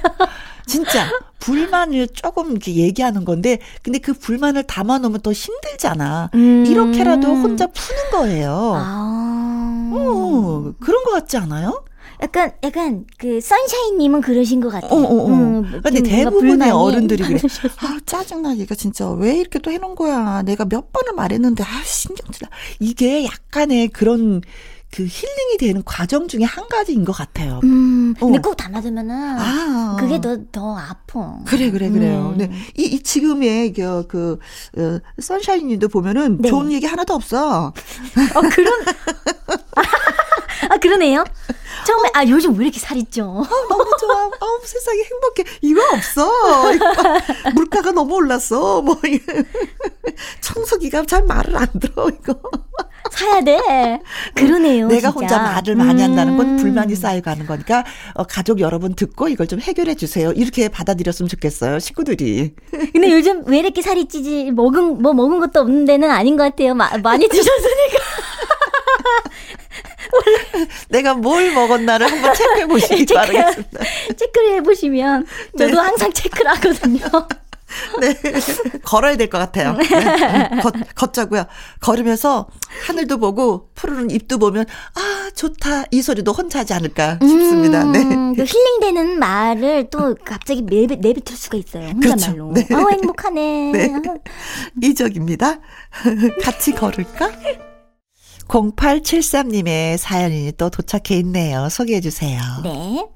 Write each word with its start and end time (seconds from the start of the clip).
진짜 0.70 1.10
불만을 1.40 2.08
조금 2.08 2.50
이렇게 2.52 2.74
얘기하는 2.74 3.24
건데, 3.24 3.58
근데 3.82 3.98
그 3.98 4.12
불만을 4.12 4.64
담아 4.64 4.98
놓으면 4.98 5.20
더 5.20 5.32
힘들잖아. 5.32 6.30
음. 6.34 6.64
이렇게라도 6.66 7.28
혼자 7.28 7.66
푸는 7.66 8.10
거예요. 8.12 8.74
아. 8.76 9.90
어, 9.92 10.72
그런 10.80 11.04
것 11.04 11.12
같지 11.12 11.36
않아요? 11.36 11.84
약간 12.22 12.52
약간 12.62 13.06
그 13.18 13.40
선샤인님은 13.40 14.20
그러신 14.20 14.60
것 14.60 14.68
같아요. 14.68 14.90
어, 14.92 14.96
어, 14.96 15.22
어. 15.24 15.26
음, 15.28 15.80
근데 15.82 16.02
대부분의 16.02 16.70
어른들이 16.70 17.22
그래. 17.22 17.38
아 17.78 17.98
짜증나 18.04 18.58
얘가 18.58 18.74
진짜 18.74 19.10
왜 19.10 19.38
이렇게 19.38 19.58
또 19.58 19.70
해놓은 19.70 19.94
거야. 19.94 20.42
내가 20.42 20.66
몇 20.66 20.92
번을 20.92 21.14
말했는데 21.14 21.64
아 21.64 21.82
신경쓰라. 21.82 22.50
이게 22.78 23.24
약간의 23.24 23.88
그런 23.88 24.42
그 24.92 25.04
힐링이 25.04 25.56
되는 25.58 25.82
과정 25.84 26.26
중에 26.26 26.42
한 26.42 26.68
가지인 26.68 27.04
것 27.04 27.12
같아요. 27.12 27.60
음, 27.62 28.14
근데 28.18 28.38
어. 28.38 28.42
꼭 28.42 28.56
담아두면은 28.56 29.38
아, 29.38 29.96
그 29.98 30.20
더, 30.20 30.36
더 30.50 30.76
아파. 30.76 31.38
그래, 31.46 31.70
그래, 31.70 31.88
그래요. 31.90 32.30
음. 32.32 32.38
네. 32.38 32.50
이, 32.76 32.82
이 32.82 33.02
지금의 33.02 33.72
그, 33.72 34.06
그, 34.08 34.38
어, 34.76 35.00
선샤인 35.20 35.68
님도 35.68 35.88
보면은 35.88 36.38
네. 36.40 36.48
좋은 36.48 36.72
얘기 36.72 36.86
하나도 36.86 37.14
없어. 37.14 37.68
어, 37.68 38.40
그런. 38.52 38.84
아, 40.70 40.76
그러네요. 40.76 41.24
처음에, 41.84 42.08
어? 42.08 42.12
아, 42.14 42.24
요즘 42.26 42.56
왜 42.56 42.64
이렇게 42.66 42.78
살이 42.78 43.04
쪄? 43.06 43.24
어, 43.24 43.44
너무 43.68 43.84
좋아. 43.98 44.26
어, 44.26 44.60
세상에 44.64 45.02
행복해. 45.02 45.44
이거 45.62 45.82
없어. 45.92 46.30
물가가 47.54 47.90
너무 47.90 48.14
올랐어. 48.14 48.80
뭐, 48.80 48.96
청소기가 50.40 51.04
잘 51.06 51.24
말을 51.24 51.56
안 51.56 51.66
들어, 51.80 52.08
이거. 52.08 52.40
사야 53.10 53.40
돼. 53.40 54.00
그러네요. 54.34 54.86
내가 54.86 55.10
진짜. 55.10 55.10
혼자 55.10 55.38
말을 55.38 55.74
많이 55.74 56.02
한다는 56.02 56.36
건 56.36 56.50
음. 56.50 56.56
불만이 56.58 56.94
쌓여가는 56.94 57.46
거니까 57.46 57.84
어, 58.14 58.22
가족 58.24 58.60
여러분 58.60 58.94
듣고 58.94 59.28
이걸 59.28 59.46
좀 59.48 59.58
해결해 59.60 59.94
주세요. 59.96 60.30
이렇게 60.32 60.68
받아들였으면 60.68 61.28
좋겠어요. 61.28 61.80
식구들이. 61.80 62.54
근데 62.92 63.10
요즘 63.12 63.42
왜 63.46 63.58
이렇게 63.58 63.82
살이 63.82 64.06
찌지? 64.06 64.52
먹은 64.52 65.02
뭐 65.02 65.12
먹은 65.12 65.40
것도 65.40 65.60
없는 65.60 65.86
데는 65.86 66.10
아닌 66.10 66.36
것 66.36 66.44
같아요. 66.44 66.74
마, 66.74 66.96
많이 66.98 67.26
드셨으니까. 67.28 67.98
내가 70.88 71.14
뭘 71.14 71.52
먹었나를 71.52 72.10
한번 72.10 72.34
체크해 72.34 72.66
보시기 72.66 73.14
바라겠습니다. 73.14 73.80
체크를 74.16 74.54
해 74.56 74.62
보시면 74.62 75.26
저도 75.58 75.72
네. 75.72 75.76
항상 75.78 76.12
체크를 76.12 76.50
하거든요. 76.52 77.06
네. 78.00 78.12
걸어야 78.82 79.16
될 79.16 79.30
것 79.30 79.38
같아요. 79.38 79.74
네. 79.74 80.60
걷, 80.60 80.74
걷자고요. 80.96 81.44
걸으면서 81.80 82.48
하늘도 82.86 83.18
보고 83.18 83.68
푸르른 83.76 84.10
잎도 84.10 84.38
보면 84.38 84.64
아 84.96 85.30
좋다 85.36 85.84
이 85.92 86.02
소리도 86.02 86.32
혼자 86.32 86.58
하지 86.58 86.74
않을까 86.74 87.20
싶습니다. 87.22 87.84
음, 87.84 87.92
네. 87.92 88.02
그 88.36 88.44
힐링되는 88.44 89.20
말을 89.20 89.88
또 89.90 90.16
갑자기 90.24 90.62
내뱉, 90.62 90.98
내뱉을 90.98 91.36
수가 91.36 91.58
있어요. 91.58 91.90
혼자말로. 91.90 92.48
그렇죠. 92.48 92.68
네. 92.68 92.74
아 92.74 92.84
행복하네. 92.90 93.70
네. 93.72 93.92
이적입니다. 94.82 95.60
같이 96.42 96.72
걸을까? 96.72 97.30
0873님의 98.50 99.96
사연이 99.96 100.52
또 100.58 100.70
도착해 100.70 101.18
있네요. 101.20 101.68
소개해 101.68 102.00
주세요. 102.00 102.40
네. 102.64 103.06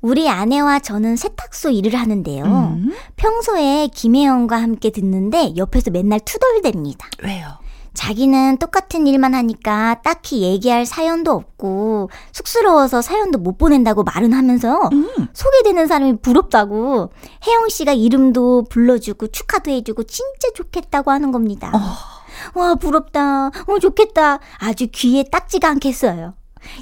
우리 0.00 0.28
아내와 0.28 0.78
저는 0.78 1.16
세탁소 1.16 1.70
일을 1.70 1.96
하는데요. 1.96 2.44
음. 2.44 2.92
평소에 3.16 3.88
김혜영과 3.92 4.56
함께 4.62 4.90
듣는데 4.90 5.54
옆에서 5.56 5.90
맨날 5.90 6.20
투덜댑니다. 6.20 7.00
왜요? 7.24 7.58
자기는 7.94 8.58
똑같은 8.58 9.06
일만 9.06 9.34
하니까 9.34 10.00
딱히 10.04 10.42
얘기할 10.42 10.84
사연도 10.84 11.32
없고 11.32 12.10
쑥스러워서 12.32 13.00
사연도 13.00 13.38
못 13.38 13.56
보낸다고 13.56 14.04
말은 14.04 14.34
하면서 14.34 14.90
음. 14.92 15.28
소개되는 15.32 15.86
사람이 15.86 16.18
부럽다고 16.18 17.10
혜영 17.46 17.68
씨가 17.70 17.94
이름도 17.94 18.66
불러주고 18.68 19.28
축하도 19.28 19.70
해주고 19.70 20.04
진짜 20.04 20.48
좋겠다고 20.54 21.10
하는 21.10 21.32
겁니다. 21.32 21.72
어. 21.74 22.15
와 22.54 22.74
부럽다. 22.74 23.46
어 23.46 23.78
좋겠다. 23.80 24.38
아주 24.58 24.88
귀에 24.92 25.24
딱지가 25.24 25.68
않겠어요. 25.68 26.34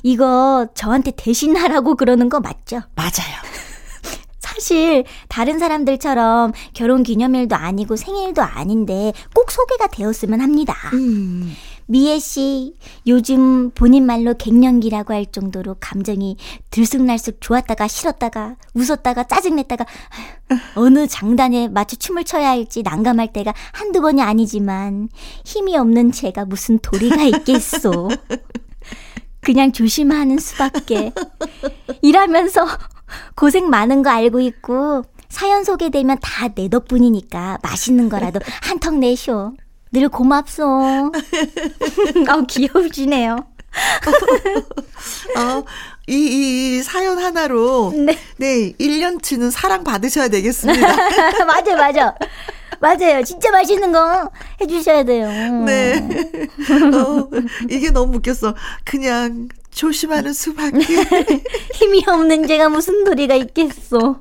이거 0.03 0.66
저한테 0.74 1.12
대신하라고 1.16 1.94
그러는 1.96 2.29
거 2.29 2.40
맞죠? 2.40 2.81
맞아요. 2.94 3.42
사실 4.40 5.05
다른 5.29 5.59
사람들처럼 5.59 6.53
결혼 6.74 7.03
기념일도 7.03 7.57
아니고 7.57 7.96
생일도 7.96 8.42
아닌데 8.42 9.12
꼭 9.35 9.50
소개가 9.50 9.88
되었으면 9.88 10.40
합니다. 10.40 10.74
음. 10.92 11.55
미애 11.87 12.18
씨, 12.18 12.75
요즘 13.07 13.70
본인 13.70 14.07
말로 14.07 14.35
갱년기라고 14.35 15.12
할 15.12 15.27
정도로 15.27 15.77
감정이 15.81 16.37
들쑥날쑥 16.70 17.40
좋았다가 17.40 17.88
싫었다가 17.88 18.57
웃었다가 18.75 19.25
짜증냈다가 19.25 19.85
어느 20.77 21.07
장단에 21.07 21.68
맞춰 21.68 21.97
춤을 21.97 22.25
춰야 22.25 22.49
할지 22.49 22.83
난감할 22.83 23.33
때가 23.33 23.53
한두 23.73 24.01
번이 24.01 24.23
아니지만 24.23 25.09
힘이 25.44 25.77
없는 25.77 26.12
제가 26.12 26.44
무슨 26.47 26.79
도리가 26.79 27.23
있겠소. 27.23 28.09
그냥 29.40 29.73
조심하는 29.73 30.38
수밖에. 30.38 31.12
일하면서 32.01 32.66
고생 33.37 33.68
많은 33.68 34.03
거 34.03 34.09
알고 34.11 34.40
있고 34.40 35.03
사연 35.29 35.64
소개되면 35.64 36.18
다 36.23 36.49
내 36.55 36.68
덕분이니까 36.68 37.59
맛있는 37.62 38.09
거라도 38.09 38.40
한턱 38.62 38.99
내쇼. 38.99 39.53
늘 39.94 40.09
고맙소. 40.09 41.12
아 42.28 42.42
귀여우시네요. 42.48 43.37
어, 45.38 45.64
이, 46.09 46.78
이 46.78 46.83
사연 46.83 47.18
하나로 47.18 47.92
네. 47.94 48.18
네, 48.37 48.72
1년치는 48.72 49.52
사랑 49.52 49.85
받으셔야 49.85 50.28
되겠습니다. 50.28 50.87
맞아, 51.46 51.76
맞아. 51.76 52.14
맞아요. 52.80 53.22
진짜 53.22 53.52
맛있는 53.52 53.92
거 53.92 54.28
해주셔야 54.61 55.04
돼요. 55.04 55.28
네. 55.64 55.94
어, 56.92 57.28
이게 57.70 57.90
너무 57.90 58.16
웃겼어. 58.16 58.54
그냥 58.85 59.48
조심하는 59.74 60.32
수밖에. 60.32 60.78
힘이 61.74 62.04
없는 62.06 62.46
제가 62.46 62.68
무슨 62.68 63.04
도리가 63.04 63.34
있겠어. 63.34 63.98
어, 63.98 64.20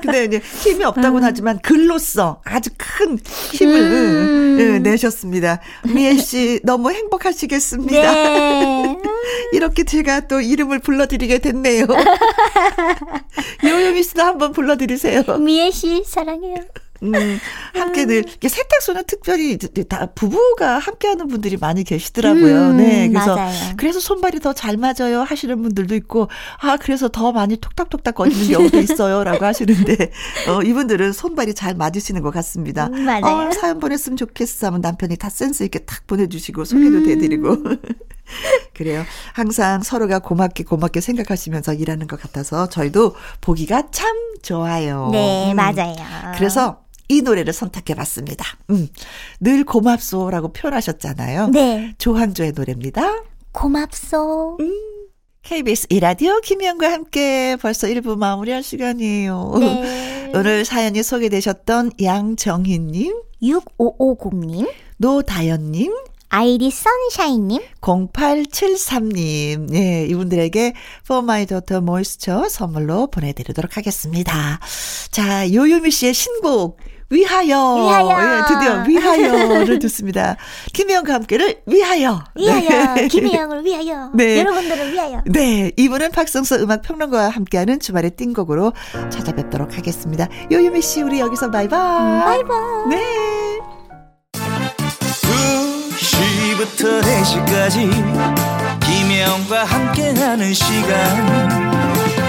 근데 0.00 0.24
이제 0.24 0.40
힘이 0.62 0.84
없다고는 0.84 1.22
음. 1.22 1.24
하지만 1.24 1.60
글로써 1.60 2.40
아주 2.44 2.70
큰 2.76 3.18
힘을 3.52 3.80
음. 3.80 4.56
네, 4.58 4.78
내셨습니다. 4.80 5.60
미애 5.94 6.16
씨 6.16 6.60
너무 6.64 6.90
행복하시겠습니다. 6.90 8.12
네. 8.12 8.98
이렇게 9.52 9.84
제가 9.84 10.20
또 10.26 10.40
이름을 10.40 10.80
불러드리게 10.80 11.38
됐네요. 11.38 11.86
요요미 13.64 14.02
씨도 14.02 14.22
한번 14.22 14.52
불러드리세요. 14.52 15.22
미애 15.38 15.70
씨 15.70 16.02
사랑해요. 16.04 16.56
음, 17.02 17.38
함께 17.74 18.06
늘 18.06 18.24
세탁소는 18.40 19.04
특별히 19.06 19.58
다 19.88 20.06
부부가 20.14 20.78
함께하는 20.78 21.28
분들이 21.28 21.56
많이 21.56 21.84
계시더라고요. 21.84 22.70
음, 22.70 22.76
네, 22.78 23.08
그래서 23.08 23.34
맞아요. 23.36 23.74
그래서 23.76 24.00
손발이 24.00 24.40
더 24.40 24.52
잘 24.52 24.76
맞아요 24.76 25.22
하시는 25.22 25.60
분들도 25.60 25.94
있고 25.96 26.28
아 26.60 26.76
그래서 26.76 27.08
더 27.08 27.32
많이 27.32 27.56
톡탁톡탁 27.56 28.14
거리는 28.14 28.46
경우도 28.52 28.78
있어요라고 28.78 29.44
하시는데 29.44 30.12
어, 30.48 30.62
이분들은 30.62 31.12
손발이 31.12 31.54
잘 31.54 31.74
맞으시는 31.74 32.22
것 32.22 32.30
같습니다. 32.34 32.86
음, 32.92 33.04
맞아요. 33.04 33.48
어, 33.48 33.50
사연 33.52 33.78
보냈으면 33.80 34.16
좋겠어 34.16 34.68
하면 34.68 34.80
남편이 34.82 35.16
다 35.16 35.28
센스 35.30 35.64
있게 35.64 35.80
탁 35.80 36.06
보내주시고 36.06 36.64
소개도 36.64 36.98
음. 36.98 37.08
해드리고. 37.08 37.56
그래요. 38.74 39.04
항상 39.32 39.82
서로가 39.82 40.20
고맙게 40.20 40.64
고맙게 40.64 41.00
생각하시면서 41.00 41.74
일하는 41.74 42.06
것 42.06 42.20
같아서 42.20 42.68
저희도 42.68 43.14
보기가 43.40 43.90
참 43.90 44.16
좋아요. 44.42 45.08
네, 45.12 45.50
음. 45.52 45.56
맞아요. 45.56 45.94
그래서 46.36 46.82
이 47.12 47.22
노래를 47.22 47.52
선택해 47.52 47.94
봤습니다. 47.94 48.44
음. 48.70 48.88
늘 49.40 49.64
고맙소라고 49.64 50.52
표현하셨잖아요. 50.52 51.48
네. 51.48 51.94
조항조의 51.98 52.52
노래입니다. 52.52 53.22
고맙소. 53.52 54.58
음. 54.60 54.72
KBS 55.42 55.88
이라디오 55.90 56.40
김희영과 56.40 56.90
함께 56.90 57.56
벌써 57.60 57.86
1부 57.88 58.16
마무리할 58.16 58.62
시간이에요. 58.62 59.54
네. 59.60 60.30
오늘 60.34 60.64
사연이 60.64 61.02
소개되셨던 61.02 61.92
양정희님, 62.00 63.12
6550님, 63.42 64.70
노다연님, 64.98 65.92
아이디 66.28 66.70
선샤인님, 66.70 67.60
0873님, 67.82 69.74
예, 69.74 70.06
이분들에게 70.06 70.72
For 71.04 71.22
My 71.22 71.44
Daughter 71.44 71.82
Moisture 71.82 72.48
선물로 72.48 73.08
보내드리도록 73.08 73.76
하겠습니다. 73.76 74.58
자, 75.10 75.52
요요미 75.52 75.90
씨의 75.90 76.14
신곡, 76.14 76.78
위하여. 77.12 77.74
위하여. 77.76 78.38
예, 78.38 78.42
드디어 78.48 78.82
위하여를 78.86 79.78
듣습니다. 79.80 80.36
김혜영과 80.72 81.14
함께를 81.14 81.62
위하여. 81.66 82.24
위하여. 82.34 82.94
네. 82.94 83.08
김혜영을 83.08 83.64
위하여. 83.64 84.10
네. 84.14 84.38
여러분들을 84.40 84.92
위하여. 84.92 85.22
네. 85.26 85.70
이부는 85.76 86.10
박성서 86.12 86.56
음악평론가와 86.56 87.28
함께하는 87.28 87.80
주말의 87.80 88.12
띵곡으로 88.16 88.72
찾아뵙도록 89.10 89.76
하겠습니다. 89.76 90.26
요요미 90.50 90.80
씨, 90.82 91.02
우리 91.02 91.20
여기서 91.20 91.50
바이바이. 91.50 91.78
음, 91.78 92.20
바이바이. 92.24 92.88
네. 92.88 93.02
2시부터 95.98 97.00
4시까지 97.02 97.90
김혜영과 98.80 99.64
함께하는 99.64 100.54
시간 100.54 101.91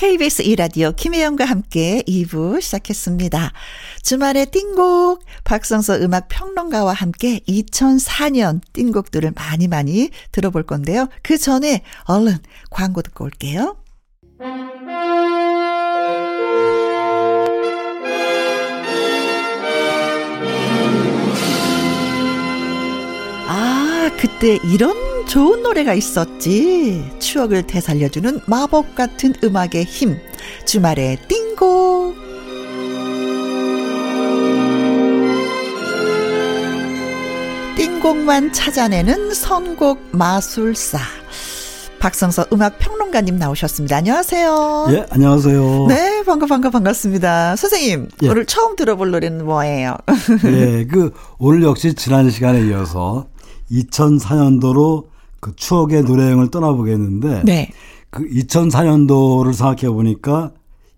KBS 0.00 0.42
2라디오 0.44 0.96
김혜영과 0.96 1.44
함께 1.44 2.02
2부 2.08 2.62
시작했습니다. 2.62 3.52
주말의 4.02 4.46
띵곡 4.46 5.22
박성서 5.44 5.96
음악 5.96 6.28
평론가와 6.28 6.94
함께 6.94 7.40
2004년 7.40 8.62
띵곡들을 8.72 9.30
많이 9.36 9.68
많이 9.68 10.08
들어볼 10.32 10.62
건데요. 10.62 11.08
그 11.22 11.36
전에 11.36 11.82
얼른 12.04 12.38
광고 12.70 13.02
듣고 13.02 13.24
올게요. 13.24 13.76
아, 23.48 24.10
그때 24.18 24.58
이런 24.64 25.09
좋은 25.30 25.62
노래가 25.62 25.94
있었지. 25.94 27.08
추억을 27.20 27.64
되살려주는 27.64 28.40
마법 28.48 28.96
같은 28.96 29.32
음악의 29.44 29.84
힘. 29.84 30.18
주말의 30.66 31.18
띵곡. 31.28 32.16
띵곡만 37.76 38.52
찾아내는 38.52 39.32
선곡 39.32 40.00
마술사. 40.10 40.98
박성서 42.00 42.46
음악 42.52 42.80
평론가님 42.80 43.36
나오셨습니다. 43.36 43.98
안녕하세요. 43.98 44.86
예, 44.90 45.06
안녕하세요. 45.10 45.86
네, 45.86 46.24
반가 46.24 46.46
반가 46.46 46.70
반갑습니다. 46.70 47.54
선생님, 47.54 48.08
예. 48.24 48.28
오늘 48.28 48.46
처음 48.46 48.74
들어볼 48.74 49.12
노래는 49.12 49.44
뭐예요? 49.44 49.96
예, 50.46 50.86
그 50.86 51.12
오늘 51.38 51.62
역시 51.62 51.94
지난 51.94 52.30
시간에 52.30 52.66
이어서 52.66 53.28
2004년도로 53.70 55.10
그 55.40 55.54
추억의 55.56 56.04
노래 56.04 56.24
여행을 56.24 56.50
떠나보겠는데 56.50 57.42
네. 57.44 57.70
그 58.10 58.28
2004년도를 58.28 59.54
생각해 59.54 59.88
보니까 59.92 60.52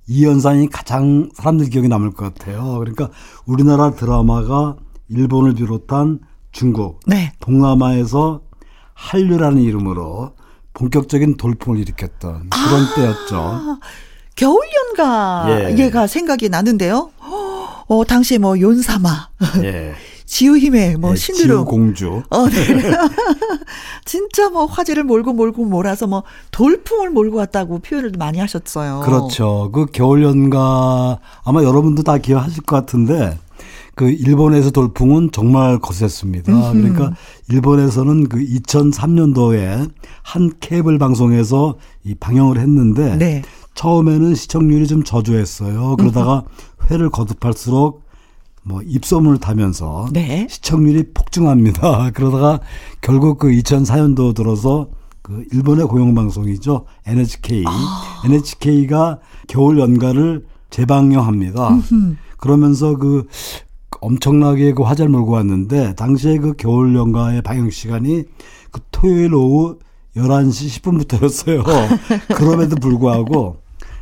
이 0.09 0.25
연산이 0.27 0.69
가장 0.69 1.31
사람들 1.35 1.71
기억에 1.71 1.89
남을 1.89 2.13
것 2.13 2.35
같아요. 2.35 2.79
그러니까 2.79 3.09
우리나라 3.47 3.93
드라마가 3.93 4.77
일본을 5.09 5.55
비롯한 5.55 6.21
중국, 6.51 7.01
네. 7.07 7.33
동남아에서 7.41 8.43
한류라는 8.95 9.63
이름으로 9.63 10.33
본격적인 10.75 11.37
돌풍을 11.37 11.79
일으켰던 11.79 12.51
그런 12.51 12.83
아. 12.83 12.95
때였죠. 12.95 13.79
겨울연가 14.35 15.71
예. 15.71 15.79
얘가 15.79 16.07
생각이 16.07 16.49
나는데요. 16.49 17.11
어, 17.89 18.05
당시에 18.07 18.39
뭐 18.39 18.59
윤사마, 18.59 19.29
예. 19.65 19.95
지우힘의 20.33 20.97
뭐 20.97 21.11
예, 21.11 21.17
신드롬. 21.17 21.67
공주. 21.67 22.23
어, 22.31 22.49
네. 22.49 22.55
진짜 24.07 24.49
뭐 24.49 24.65
화제를 24.65 25.05
몰고 25.05 25.35
몰고 25.35 25.67
몰아서 25.67 26.07
뭐 26.07 26.23
돌풍을 26.53 27.11
몰고 27.11 27.37
왔다고 27.37 27.81
표현을 27.81 28.13
많이 28.19 28.39
하셨어요. 28.39 29.01
그렇죠. 29.05 29.69
그 29.75 29.85
겨울 29.93 30.23
연가 30.23 31.19
아마 31.45 31.63
여러분도 31.63 32.03
다 32.03 32.17
기억하실 32.17 32.63
것 32.63 32.77
같은데 32.77 33.39
그 33.95 34.09
일본에서 34.09 34.71
돌풍은 34.71 35.33
정말 35.33 35.79
거셌습니다. 35.79 36.73
그러니까 36.73 37.13
일본에서는 37.51 38.31
그 38.31 38.39
2003년도에 38.39 39.91
한 40.23 40.51
케이블 40.61 40.99
방송에서 40.99 41.75
이 42.05 42.15
방영을 42.15 42.59
했는데 42.59 43.17
네. 43.17 43.43
처음에는 43.75 44.35
시청률이 44.35 44.87
좀 44.87 45.05
저조했어요. 45.05 45.97
그러다가 45.97 46.43
회를 46.91 47.11
거듭할수록 47.11 48.02
뭐 48.65 48.81
입소문을 48.83 49.39
타면서 49.39 50.09
네. 50.13 50.47
시청률이 50.49 51.13
폭증합니다. 51.15 52.11
그러다가 52.15 52.61
결국 53.01 53.39
그 53.39 53.49
2004년도 53.49 54.35
들어서 54.35 54.89
그 55.23 55.45
일본의 55.53 55.87
공영방송이죠. 55.87 56.85
NHK. 57.07 57.65
NHK가 58.25 59.21
겨울 59.49 59.79
연가를 59.79 60.45
재방영합니다. 60.71 61.79
그러면서 62.39 62.97
그 62.97 63.27
엄청나게 64.01 64.73
그 64.73 64.83
화제를 64.83 65.11
몰고 65.11 65.33
왔는데 65.33 65.95
당시에 65.95 66.39
그 66.39 66.55
겨울 66.55 66.95
연가의 66.95 67.43
방영 67.43 67.71
시간이 67.71 68.25
그 68.73 68.81
토요일 68.91 69.35
오후 69.35 69.79
11시 70.17 70.83
10분부터였어요. 70.83 71.65
그럼에도 72.35 72.77
불구하고 72.77 73.59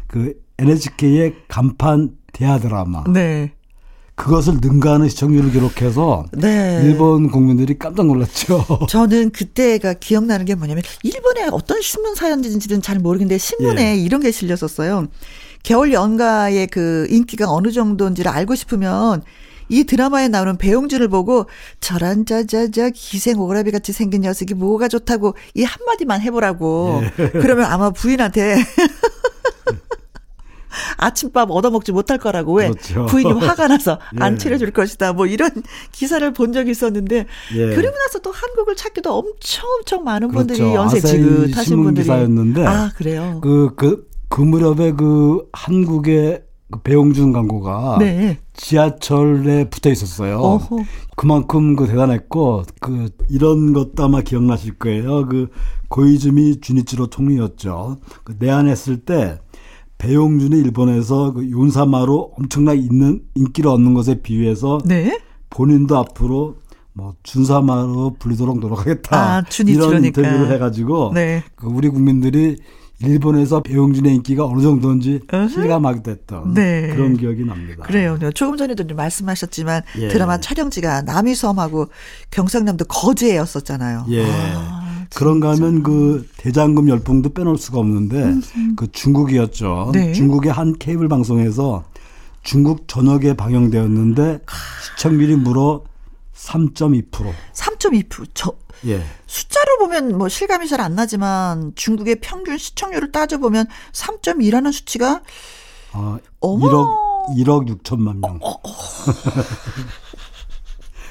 그 0.07 0.35
NHK의 0.59 1.35
간판 1.49 2.13
대하 2.33 2.59
드라마 2.59 3.05
네. 3.05 3.53
그것을 4.21 4.59
능가하는 4.61 5.09
시청률을 5.09 5.51
기록해서 5.51 6.27
네. 6.33 6.83
일본 6.85 7.31
국민들이 7.31 7.79
깜짝 7.79 8.05
놀랐죠. 8.05 8.65
저는 8.89 9.31
그때가 9.31 9.95
기억나는 9.95 10.45
게 10.45 10.55
뭐냐면 10.55 10.83
일본의 11.03 11.49
어떤 11.53 11.81
신문 11.81 12.15
사연인지는 12.15 12.83
잘 12.83 12.99
모르겠는데 12.99 13.39
신문에 13.39 13.93
예. 13.93 13.97
이런 13.97 14.21
게 14.21 14.31
실렸었어요. 14.31 15.07
겨울 15.63 15.95
연가의 15.95 16.67
그 16.67 17.07
인기가 17.09 17.51
어느 17.51 17.73
정도인지를 17.73 18.31
알고 18.31 18.55
싶으면 18.57 19.23
이 19.71 19.85
드라마에 19.85 20.29
나오는 20.29 20.59
배용준을 20.59 21.09
보고 21.09 21.47
저런 21.81 22.27
저저저 22.27 22.91
기생 22.93 23.41
오라비 23.41 23.71
같이 23.71 23.93
생긴 23.93 24.23
녀석이 24.23 24.53
뭐가 24.55 24.89
좋다고 24.89 25.35
이 25.55 25.63
한마디만 25.63 26.21
해보라고. 26.21 27.01
그러면 27.33 27.67
아마 27.67 27.91
부인한테 27.91 28.57
아침밥 30.97 31.51
얻어먹지 31.51 31.93
못할 31.93 32.19
거라고 32.19 32.55
왜 32.55 32.71
그렇죠. 32.71 33.07
부인이 33.07 33.33
화가 33.33 33.69
나서 33.69 33.99
안 34.19 34.35
예. 34.35 34.39
차려줄 34.39 34.71
것이다 34.73 35.13
뭐 35.13 35.27
이런 35.27 35.51
기사를 35.93 36.33
본 36.33 36.53
적이 36.53 36.71
있었는데 36.71 37.27
예. 37.55 37.75
그러고 37.75 37.97
나서 37.99 38.19
또 38.21 38.31
한국을 38.31 38.77
찾기도 38.77 39.13
엄청 39.13 39.69
엄청 39.79 40.05
많은 40.05 40.29
분들이 40.29 40.59
그렇죠. 40.59 40.75
연세 40.75 40.99
아사히 40.99 41.13
지긋하신 41.13 41.83
분들이 41.83 42.05
기사였는데 42.05 42.67
아 42.67 42.91
그래요 42.97 43.41
그, 43.43 43.75
그, 43.77 44.09
그 44.29 44.41
무렵에 44.41 44.93
그 44.93 45.49
한국의 45.53 46.43
그 46.71 46.81
배용준 46.83 47.33
광고가 47.33 47.97
네 47.99 48.39
지하철에 48.55 49.69
붙어 49.71 49.91
있었어요. 49.91 50.39
어허. 50.39 50.77
그만큼 51.17 51.75
그 51.75 51.87
대단했고 51.87 52.65
그 52.81 53.09
이런 53.29 53.73
것도 53.73 54.05
아마 54.05 54.21
기억나실 54.21 54.79
거예요. 54.79 55.27
그 55.27 55.49
고이즈미 55.89 56.61
주니치로 56.61 57.09
총리였죠. 57.09 57.99
그 58.23 58.37
내한했을 58.39 58.99
때 58.99 59.39
배용준이 60.01 60.59
일본에서 60.59 61.35
그 61.35 61.45
윤사마로 61.45 62.33
엄청나게 62.39 62.81
있는 62.81 63.21
인기를 63.35 63.71
얻는 63.71 63.93
것에 63.93 64.23
비유해서 64.23 64.79
네 64.85 65.21
본인도 65.51 65.97
앞으로 65.99 66.57
뭐 66.95 67.15
준사마로 67.23 68.17
불리도록 68.19 68.61
노력하겠다. 68.61 69.17
아. 69.17 69.43
이런 69.67 70.05
인터뷰를 70.05 70.51
해가지고 70.53 71.13
네. 71.15 71.45
그 71.55 71.67
우리 71.67 71.89
국민들이 71.91 72.57
일본에서 73.03 73.63
배용준의 73.63 74.17
인기가 74.17 74.45
어느 74.45 74.61
정도인지. 74.63 75.21
실감하게 75.51 76.03
됐던 76.03 76.55
네. 76.55 76.89
그런 76.95 77.17
기억이 77.17 77.45
납니다. 77.45 77.85
그래요. 77.85 78.19
네, 78.19 78.31
조금 78.33 78.57
전에도 78.57 78.87
좀 78.87 78.97
말씀하셨지만 78.97 79.83
예. 79.99 80.09
드라마 80.09 80.39
촬영지가 80.39 81.03
남이섬하고 81.03 81.89
경상남도 82.31 82.87
거제였었잖아요. 82.87 84.07
예. 84.11 84.27
아, 84.27 84.90
그런가 85.15 85.51
하면 85.51 85.83
그 85.83 86.29
대장금 86.37 86.89
열풍도 86.89 87.31
빼놓을 87.31 87.59
수가 87.59 87.79
없는데 87.79 88.35
그 88.77 88.91
중국이었죠. 88.93 89.91
네. 89.93 90.13
중국의 90.13 90.53
한 90.53 90.73
케이블 90.79 91.09
방송에서 91.09 91.85
중국 92.43 92.87
전역에 92.89 93.35
방영되었는데 93.35 94.41
시청률이 94.97 95.37
무려 95.37 95.83
3.2%. 96.35 97.11
3.2%. 97.53 98.29
저 98.35 98.53
예. 98.87 99.03
숫자로 99.27 99.79
보면 99.81 100.17
뭐 100.17 100.29
실감이 100.29 100.67
잘 100.67 100.81
안 100.81 100.95
나지만 100.95 101.73
중국의 101.75 102.17
평균 102.23 102.57
시청률을 102.57 103.13
따져 103.13 103.37
보면 103.39 103.67
3.2라는 103.93 104.73
수치가 104.73 105.21
아, 105.93 106.19
어머. 106.41 106.67
1억 106.67 107.11
1억 107.45 107.83
6천만 107.83 108.17
명. 108.21 108.41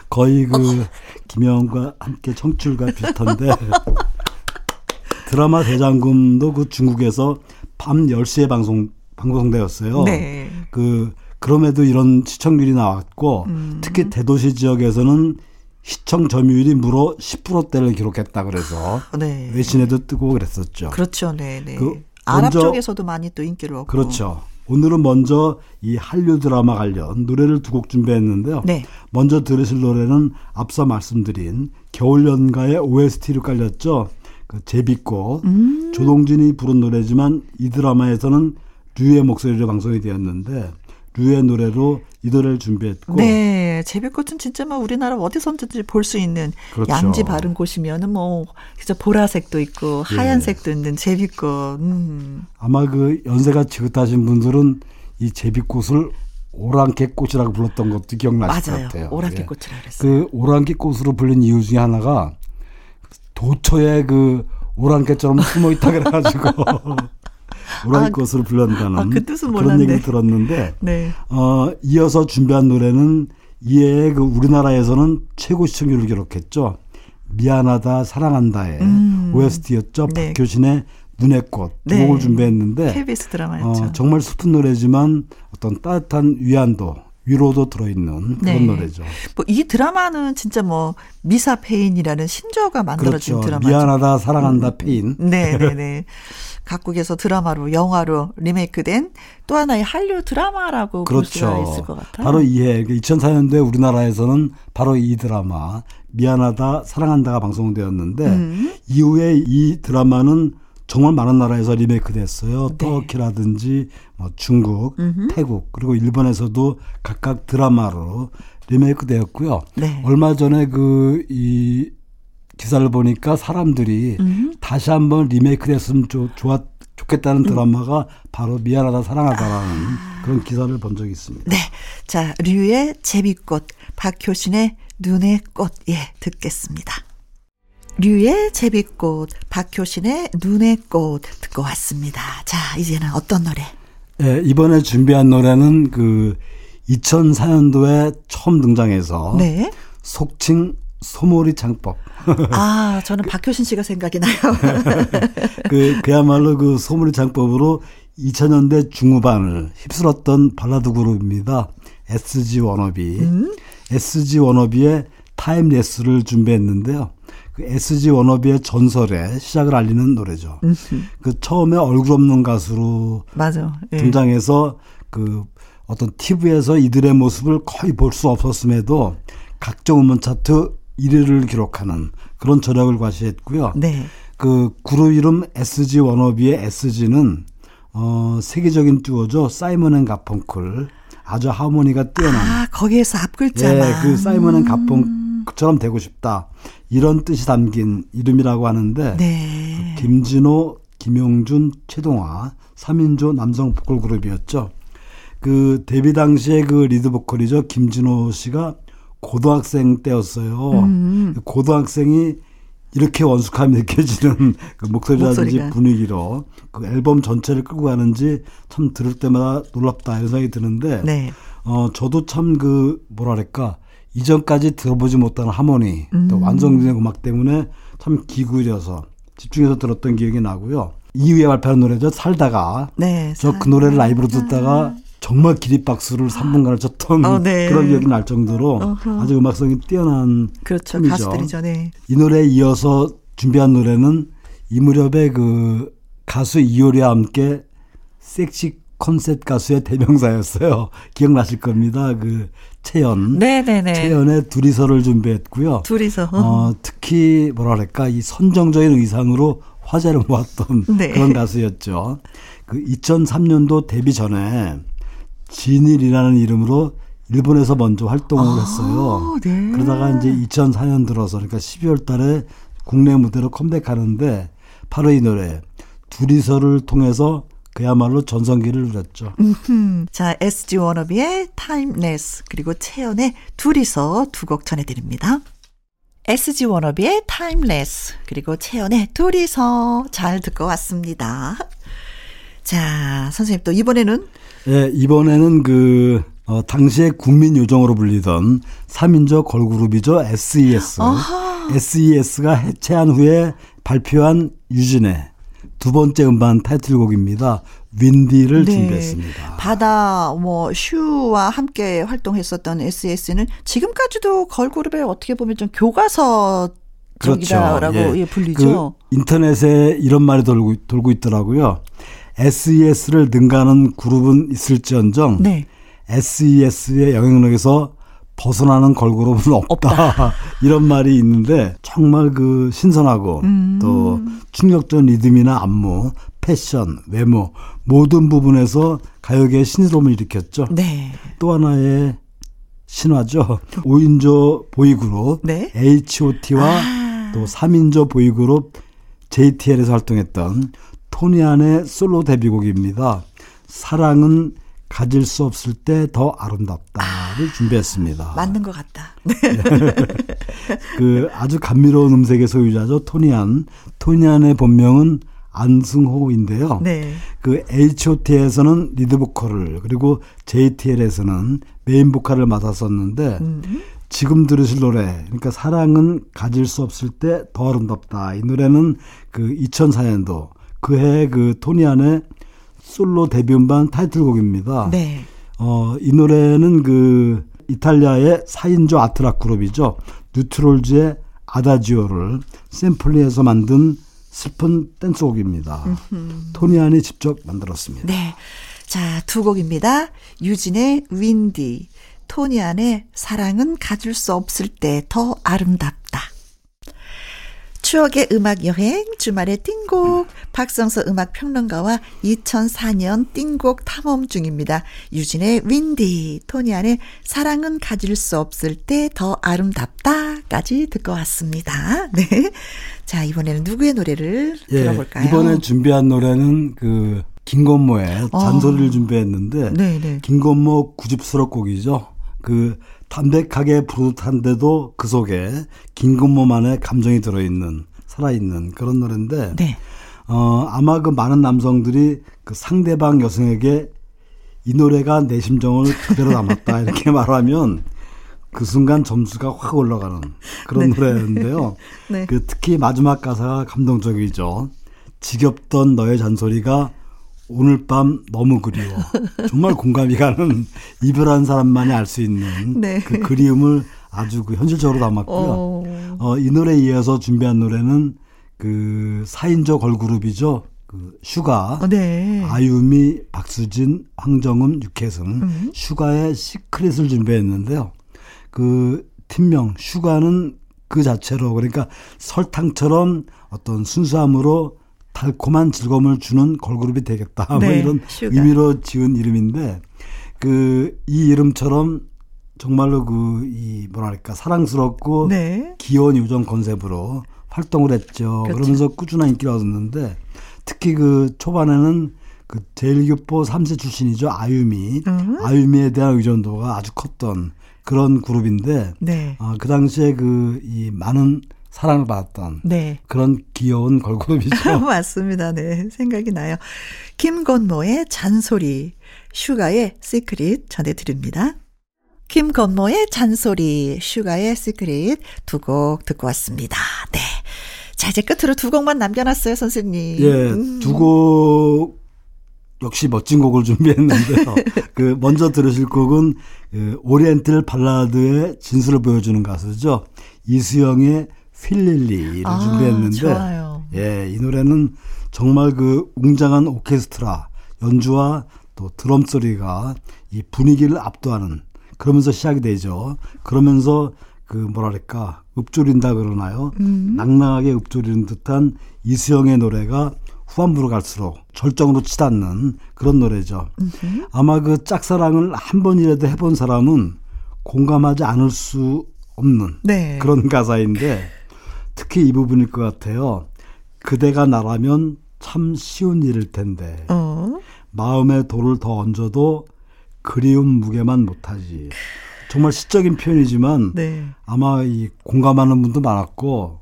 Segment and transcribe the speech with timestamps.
[0.09, 0.85] 거의 그
[1.27, 3.49] 김영과 함께 청출과 비슷한데
[5.27, 7.37] 드라마 대장금도 그 중국에서
[7.77, 10.03] 밤 10시에 방송 방송되었어요.
[10.03, 10.49] 네.
[10.71, 13.77] 그 그럼에도 이런 시청률이 나왔고 음.
[13.81, 15.37] 특히 대도시 지역에서는
[15.83, 19.51] 시청 점유율이 무려 10%대를 기록했다 그래서 네.
[19.53, 20.89] 외신에도 뜨고 그랬었죠.
[20.89, 21.31] 그렇죠.
[21.33, 21.75] 네, 네.
[21.75, 23.87] 그 아랍 먼저- 쪽에서도 많이 또 인기를 얻고.
[23.87, 24.41] 그렇죠.
[24.69, 28.61] 오늘은 먼저 이 한류 드라마 관련 노래를 두 곡 준비했는데요.
[28.65, 28.83] 네.
[29.11, 34.09] 먼저 들으실 노래는 앞서 말씀드린 겨울 연가의 OST로 깔렸죠.
[34.47, 35.91] 그 제비꽃 음.
[35.93, 38.55] 조동진이 부른 노래지만 이 드라마에서는
[38.99, 40.71] 류의 목소리로 방송이 되었는데
[41.19, 46.91] 류의 노래로 이 노래를 준비했고 네, 제비꽃은 진짜 뭐 우리나라 어디선든지 볼 수 있는 그렇죠.
[46.91, 48.45] 양지 바른 곳이면은 뭐
[48.77, 50.15] 진짜 보라색도 있고 예.
[50.15, 51.79] 하얀색도 있는 제비꽃.
[51.79, 52.45] 음.
[52.57, 54.79] 아마 그 연세가 지긋하신 분들은
[55.19, 56.11] 이 제비꽃을
[56.51, 58.83] 오랑캐꽃이라고 불렀던 것도 기억나실 맞아요.
[58.87, 59.09] 것 같아요.
[59.11, 59.45] 오랑캐 예.
[59.45, 60.01] 꽃이라 그랬어요.
[60.11, 62.33] 그 오랑캐꽃으로 불린 이유 중에 하나가
[63.35, 66.49] 도처에 그 오랑캐처럼 숨어 있다 그래가지고
[67.87, 69.83] 오랑캐꽃으로 불렀다는 아, 그 뜻은 그런 몰랐네.
[69.83, 71.11] 얘기를 들었는데 네.
[71.29, 73.27] 어, 이어서 준비한 노래는
[73.61, 76.77] 이에 그 우리나라에서는 최고 시청률을 기록했죠.
[77.31, 79.31] 미안하다 사랑한다의 음.
[79.35, 80.07] OST였죠.
[80.15, 80.33] 네.
[80.33, 80.83] 박효신의
[81.19, 82.05] 눈의 꽃 두 네.
[82.07, 83.83] 곡을 준비했는데 KBS 드라마였죠.
[83.83, 86.95] 어, 정말 슬픈 노래지만 어떤 따뜻한 위안도
[87.29, 88.59] 위로도 들어있는 그런 네.
[88.59, 89.03] 노래죠.
[89.35, 93.45] 뭐 이 드라마는 진짜 뭐 미사 폐인이라는 신조어가 만들어진 그렇죠.
[93.45, 93.67] 드라마죠.
[93.67, 95.15] 미안하다 사랑한다 폐인.
[95.19, 96.05] 네, 네, 네.
[96.65, 99.11] 각국에서 드라마로 영화로 리메이크된
[99.47, 101.71] 또 하나의 한류 드라마라고 볼 수가 그렇죠.
[101.71, 102.23] 있을 것 같아요.
[102.23, 108.73] 바로 이해 2004년도에 우리나라에서는 바로 이 드라마 미안하다 사랑한다가 방송되었는데 음.
[108.87, 110.53] 이후에 이 드라마는
[110.89, 112.69] 정말 많은 나라에서 리메이크 됐어요.
[112.69, 112.77] 네.
[112.77, 115.27] 터키라든지 뭐 중국, 음흠.
[115.29, 118.31] 태국 그리고 일본에서도 각각 드라마로
[118.67, 119.61] 리메이크 되었고요.
[119.75, 120.01] 네.
[120.03, 121.91] 얼마 전에 그 이
[122.57, 124.53] 기사를 보니까 사람들이 음.
[124.59, 126.61] 다시 한번 리메이크 됐으면 좋, 좋았
[126.97, 129.75] 좋겠다는 드라마가 바로 미안하다 사랑하다라는
[130.23, 131.49] 그런 기사를 본 적이 있습니다.
[131.49, 131.55] 네.
[132.07, 137.08] 자, 류의 제비꽃, 박효신의 눈의 꽃, 예, 듣겠습니다.
[137.99, 142.21] 류의 제비꽃, 박효신의 눈의 꽃 듣고 왔습니다.
[142.45, 143.61] 자, 이제는 어떤 노래?
[144.21, 146.37] 예, 이번에 준비한 노래는 그
[146.89, 149.69] 2004년도에 처음 등장해서 네.
[150.01, 151.97] 속칭 소몰이 창법.
[152.51, 154.35] 아, 저는 박효신 씨가 생각이 나요.
[155.69, 157.81] 그 그야말로 그 소몰이 창법으로
[158.17, 161.69] 2000년대 중후반을 휩쓸었던 발라드 그룹입니다.
[162.09, 163.19] SG 워너비.
[163.91, 167.11] SG 워너비의 Timeless를 준비했는데요.
[167.59, 170.59] 그 SG 워너비의 전설의 시작을 알리는 노래죠.
[171.21, 173.73] 그 처음에 얼굴 없는 가수로 맞아.
[173.91, 173.97] 예.
[173.97, 174.77] 등장해서
[175.09, 175.43] 그
[175.85, 179.17] 어떤 TV에서 이들의 모습을 거의 볼 수 없었음에도
[179.59, 183.73] 각종 음원 차트 1위를 기록하는 그런 저력을 과시했고요.
[183.75, 184.05] 네.
[184.37, 187.45] 그 그룹 이름 SG 워너비의 SG는
[187.91, 189.49] 어 세계적인 듀오죠.
[189.49, 190.87] 사이먼 앤 가펑클.
[191.25, 193.77] 아주 하모니가 뛰어난 아, 거기에서 앞 글자만.
[193.87, 196.47] 예, 그 사이먼 앤 가펑클처럼 되고 싶다.
[196.89, 199.95] 이런 뜻이 담긴 이름이라고 하는데 네.
[199.97, 204.69] 김진호, 김용준, 채동하 3인조 남성 보컬 그룹이었죠.
[205.39, 207.67] 그 데뷔 당시에 그 리드 보컬이죠.
[207.67, 208.75] 김진호 씨가
[209.21, 210.71] 고등학생 때였어요.
[210.71, 211.35] 음.
[211.43, 212.35] 고등학생이
[212.95, 215.69] 이렇게 원숙함이 느껴지는 그 목소리라든지 목소리가.
[215.69, 221.31] 분위기로 그 앨범 전체를 끌고 가는지 참 들을 때마다 놀랍다 이런 생각이 드는데 네.
[221.65, 223.77] 어 저도 참 그 뭐랄까
[224.13, 226.27] 이전까지 들어보지 못한 하모니 음.
[226.29, 227.67] 또 완성된 음악 때문에
[227.99, 229.03] 참 기구려서
[229.37, 230.93] 집중해서 들었던 기억이 나고요.
[231.13, 232.09] 이후에 발표한 노래죠.
[232.09, 233.33] 살다가 네.
[233.37, 237.69] 저그 노래를 라이브로 듣다가 정말 기립박수를 3분간을 쳤던 어, 네.
[237.69, 239.21] 그런 기억이 날 정도로 어허.
[239.21, 240.97] 아주 음악성이 뛰어난 그렇죠.
[240.97, 241.25] 팀이죠.
[241.25, 241.61] 가수들이죠.
[241.61, 241.91] 네.
[242.07, 244.29] 이 노래에 이어서 준비한 노래는
[244.71, 245.93] 이 무렵에 그
[246.25, 247.63] 가수 이효리와 함께
[248.19, 250.89] 섹시 컨셉 가수의 대명사였어요.
[251.15, 252.15] 기억나실 겁니다.
[252.17, 252.49] 그
[252.83, 253.39] 채연.
[253.39, 253.93] 네네네.
[253.93, 255.83] 채연의 둘이서를 준비했고요.
[255.85, 256.29] 둘이서.
[256.31, 261.09] 어, 특히 뭐랄까 이 선정적인 의상으로 화제를 모았던 네.
[261.09, 262.19] 그런 가수였죠.
[262.65, 264.79] 그 2003년도 데뷔 전에
[265.49, 266.93] 진일이라는 이름으로
[267.31, 269.37] 일본에서 먼저 활동을 했어요.
[269.43, 269.71] 네.
[269.71, 272.43] 그러다가 이제 2004년 들어서 그러니까 12월 달에
[272.85, 274.49] 국내 무대로 컴백하는데
[274.89, 275.61] 바로 이 노래
[276.09, 277.43] 둘이서를 통해서
[277.83, 279.33] 그야말로 전성기를 누렸죠.
[279.39, 285.39] 음, 자, SG 워너비의 Timeless 그리고 채연의 둘이서 두 곡 전해드립니다.
[286.27, 291.55] SG 워너비의 Timeless 그리고 채연의 둘이서 잘 듣고 왔습니다.
[292.65, 294.27] 자, 선생님 또 이번에는
[294.67, 300.21] 예, 이번에는 그 어, 당시에 국민 요정으로 불리던 3인조 걸그룹이죠.
[300.23, 301.01] SES.
[301.01, 301.69] 아하.
[301.73, 303.53] SES가 해체한 후에
[303.85, 305.28] 발표한 유진의
[305.79, 307.63] 두 번째 음반 타이틀곡입니다.
[307.99, 309.29] 윈디를 준비했습니다.
[309.29, 309.57] 네.
[309.57, 316.69] 바다 뭐 슈와 함께 활동했었던 SS는 지금까지도 걸그룹의 어떻게 보면 좀 교과서
[317.21, 318.93] 적이다라고 예, 불리죠.
[319.09, 321.81] 그 인터넷에 이런 말이 돌고, 돌고 있더라고요.
[322.37, 325.65] SES를 능가하는 그룹은 있을지언정 네.
[326.07, 327.93] SES의 영향력에서
[328.39, 330.33] 벗어나는 걸그룹은 없다.
[330.63, 333.79] 이런 말이 있는데 정말 그 신선하고 음.
[333.81, 334.21] 또
[334.51, 340.67] 충격적인 리듬이나 안무, 패션, 외모 모든 부분에서 가요계의 신스러움을 일으켰죠.
[340.71, 341.11] 네.
[341.37, 342.15] 또 하나의
[342.87, 343.59] 신화죠.
[343.71, 345.71] 5인조 보이그룹 네.
[345.75, 347.31] H.O.T와 아.
[347.33, 348.73] 또 3인조 보이그룹
[349.29, 350.71] JTL에서 활동했던
[351.11, 353.23] 토니안의 솔로 데뷔곡입니다.
[353.67, 354.55] 사랑은
[354.89, 358.33] 가질 수 없을 때 더 아름답다를 준비했습니다.
[358.35, 359.15] 맞는 것 같다.
[360.97, 362.99] 그 아주 감미로운 음색의 소유자죠.
[363.05, 363.65] 토니안.
[363.99, 365.19] 토니안의 본명은
[365.51, 366.79] 안승호인데요.
[366.83, 367.13] 네.
[367.41, 373.61] 그 H.O.T에서는 리드 보컬을 그리고 JTL에서는 메인 보컬을 맡았었는데 음.
[374.09, 378.95] 지금 들으실 노래 그러니까 사랑은 가질 수 없을 때 더 아름답다 이 노래는
[379.31, 380.49] 그 2004년도
[380.81, 382.21] 그해 그 토니안의
[382.89, 384.89] 솔로 데뷔 음반 타이틀곡입니다.
[384.91, 385.23] 네.
[385.59, 389.97] 어, 이 노래는 그 이탈리아의 4인조 아트락 그룹이죠.
[390.35, 391.15] 뉴트롤즈의
[391.45, 392.39] 아다지오를
[392.71, 393.95] 샘플링해서 만든
[394.31, 395.83] 슬픈 댄스곡입니다.
[396.53, 398.07] 토니안이 직접 만들었습니다.
[398.07, 398.35] 네.
[398.85, 400.07] 자, 두 곡입니다.
[400.41, 401.89] 유진의 윈디,
[402.27, 406.21] 토니안의 사랑은 가질 수 없을 때 더 아름답다.
[407.89, 414.83] 추억의 음악 여행 주말의 띵곡 박성서 음악 평론가와 2004년 띵곡 탐험 중입니다.
[415.11, 422.07] 유진의 윈디, 토니안의 사랑은 가질 수 없을 때 더 아름답다까지 듣고 왔습니다.
[422.13, 422.51] 네.
[423.07, 425.23] 자, 이번에는 누구의 노래를 들어볼까요?
[425.23, 430.19] 예, 이번에 준비한 노래는 그 김건모의 잔소리를 준비했는데 네, 네.
[430.21, 432.05] 김건모 구집스럽 곡이죠.
[432.43, 432.77] 그
[433.09, 435.51] 담백하게 부르듯한데도 그 속에
[435.95, 439.77] 김건모만의 감정이 들어있는 살아있는 그런 노래인데 네.
[440.27, 443.89] 어 아마 그 많은 남성들이 그 상대방 여성에게
[444.65, 447.83] 이 노래가 내 심정을 그대로 담았다 이렇게 말하면
[448.51, 450.21] 그 순간 점수가 확 올라가는
[450.67, 451.75] 그런 노래인데요.
[452.09, 452.25] 네.
[452.25, 454.69] 그 특히 마지막 가사가 감동적이죠.
[455.19, 456.91] 지겹던 너의 잔소리가
[457.49, 458.87] 오늘 밤 너무 그리워.
[459.49, 460.65] 정말 공감이 가는
[461.03, 462.99] 이별한 사람만이 알 수 있는 네.
[462.99, 465.35] 그 그리움을 아주 그 현실적으로 담았고요.
[465.37, 466.17] 어.
[466.19, 468.15] 어, 이 노래에 이어서 준비한 노래는
[468.57, 470.63] 그 4인조 걸그룹이죠.
[470.85, 471.79] 그 슈가.
[471.81, 472.43] 어, 네.
[472.45, 477.91] 아유미, 박수진, 황정음, 육혜승, 슈가의 Secret을 준비했는데요.
[478.51, 481.87] 그 팀명 슈가는 그 자체로 그러니까
[482.17, 484.78] 설탕처럼 어떤 순수함으로
[485.19, 487.45] 달콤한 즐거움을 주는 걸그룹이 되겠다.
[487.49, 488.33] 뭐 네, 이런 슈가.
[488.33, 489.81] 의미로 지은 이름인데
[490.39, 492.07] 그 이 이름처럼
[492.57, 495.73] 정말로 그 이 뭐랄까 사랑스럽고 네.
[495.77, 498.43] 귀여운 요정 컨셉으로 활동을 했죠.
[498.43, 498.55] 그렇죠.
[498.55, 500.15] 그러면서 꾸준한 인기를 얻었는데
[500.63, 502.13] 특히 그 초반에는
[502.47, 504.29] 그 재일교포 3세 출신이죠.
[504.31, 505.01] 아유미.
[505.05, 505.37] 음.
[505.43, 507.51] 아유미에 대한 의존도가 아주 컸던
[507.83, 509.35] 그런 그룹인데 네.
[509.39, 512.99] 어, 그 당시에 그 이 많은 사랑을 받았던 네.
[513.07, 514.79] 그런 귀여운 걸그룹이죠.
[514.81, 515.51] 맞습니다.
[515.51, 515.87] 네.
[515.91, 516.55] 생각이 나요.
[517.17, 518.93] 김건모의 잔소리,
[519.33, 521.55] 슈가의 Secret 전해드립니다.
[522.27, 526.77] 김건모의 잔소리, 슈가의 Secret 두 곡 듣고 왔습니다.
[527.11, 527.19] 네.
[527.95, 530.19] 자, 이제 끝으로 두 곡만 남겨놨어요, 선생님.
[530.19, 530.79] 예, 음.
[530.79, 531.99] 두곡
[532.81, 534.55] 역시 멋진 곡을 준비했는데요.
[534.95, 536.35] 그 먼저 들으실 곡은
[536.71, 540.05] 그 오리엔틀 발라드의 진수를 보여주는 가수죠.
[540.47, 541.27] 이수영의
[541.67, 543.83] 휠릴리를 아, 준비했는데 좋아요.
[543.95, 544.95] 예, 이 노래는
[545.31, 547.47] 정말 그 웅장한 오케스트라
[547.81, 548.45] 연주와
[548.75, 549.95] 또 드럼 소리가
[550.31, 551.61] 이 분위기를 압도하는
[551.97, 553.17] 그러면서 시작이 되죠.
[553.43, 554.13] 그러면서
[554.45, 556.71] 그 뭐랄까 읊조린다 그러나요?
[556.77, 560.13] 낭낭하게 읊조리는 듯한 이수영의 노래가
[560.47, 563.69] 후반부로 갈수록 절정으로 치닫는 그런 노래죠.
[564.31, 567.15] 아마 그 짝사랑을 한 번이라도 해본 사람은
[567.63, 569.05] 공감하지 않을 수
[569.35, 570.17] 없는 네.
[570.19, 571.38] 그런 가사인데
[571.99, 573.49] 특히 이 부분일 것 같아요.
[573.99, 577.59] 그대가 나라면 참 쉬운 일일 텐데 어.
[577.91, 579.65] 마음에 돌을 더 얹어도
[580.21, 581.89] 그리움 무게만 못하지.
[582.49, 584.25] 정말 시적인 표현이지만 네.
[584.45, 586.79] 아마 이 공감하는 분도 많았고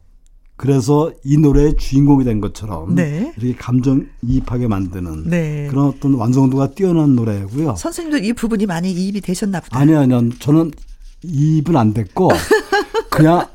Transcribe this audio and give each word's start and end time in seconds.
그래서 0.56 1.12
이 1.24 1.38
노래의 1.38 1.78
주인공이 1.78 2.24
된 2.24 2.40
것처럼 2.40 2.94
네. 2.94 3.34
이렇게 3.38 3.56
감정 3.56 4.06
이입하게 4.22 4.68
만드는 4.68 5.30
네. 5.30 5.68
그런 5.72 5.88
어떤 5.88 6.14
완성도가 6.14 6.76
뛰어난 6.76 7.16
노래고요. 7.16 7.76
선생님도 7.76 8.24
이 8.24 8.34
부분이 8.34 8.68
많이 8.68 8.92
이입이 8.92 9.22
되셨나 9.22 9.62
보다. 9.62 9.80
아니 9.80 9.96
아니요. 9.96 10.30
저는 10.38 10.72
이입은 11.24 11.76
안 11.76 11.96
됐고 11.96 12.30
그냥 13.10 13.48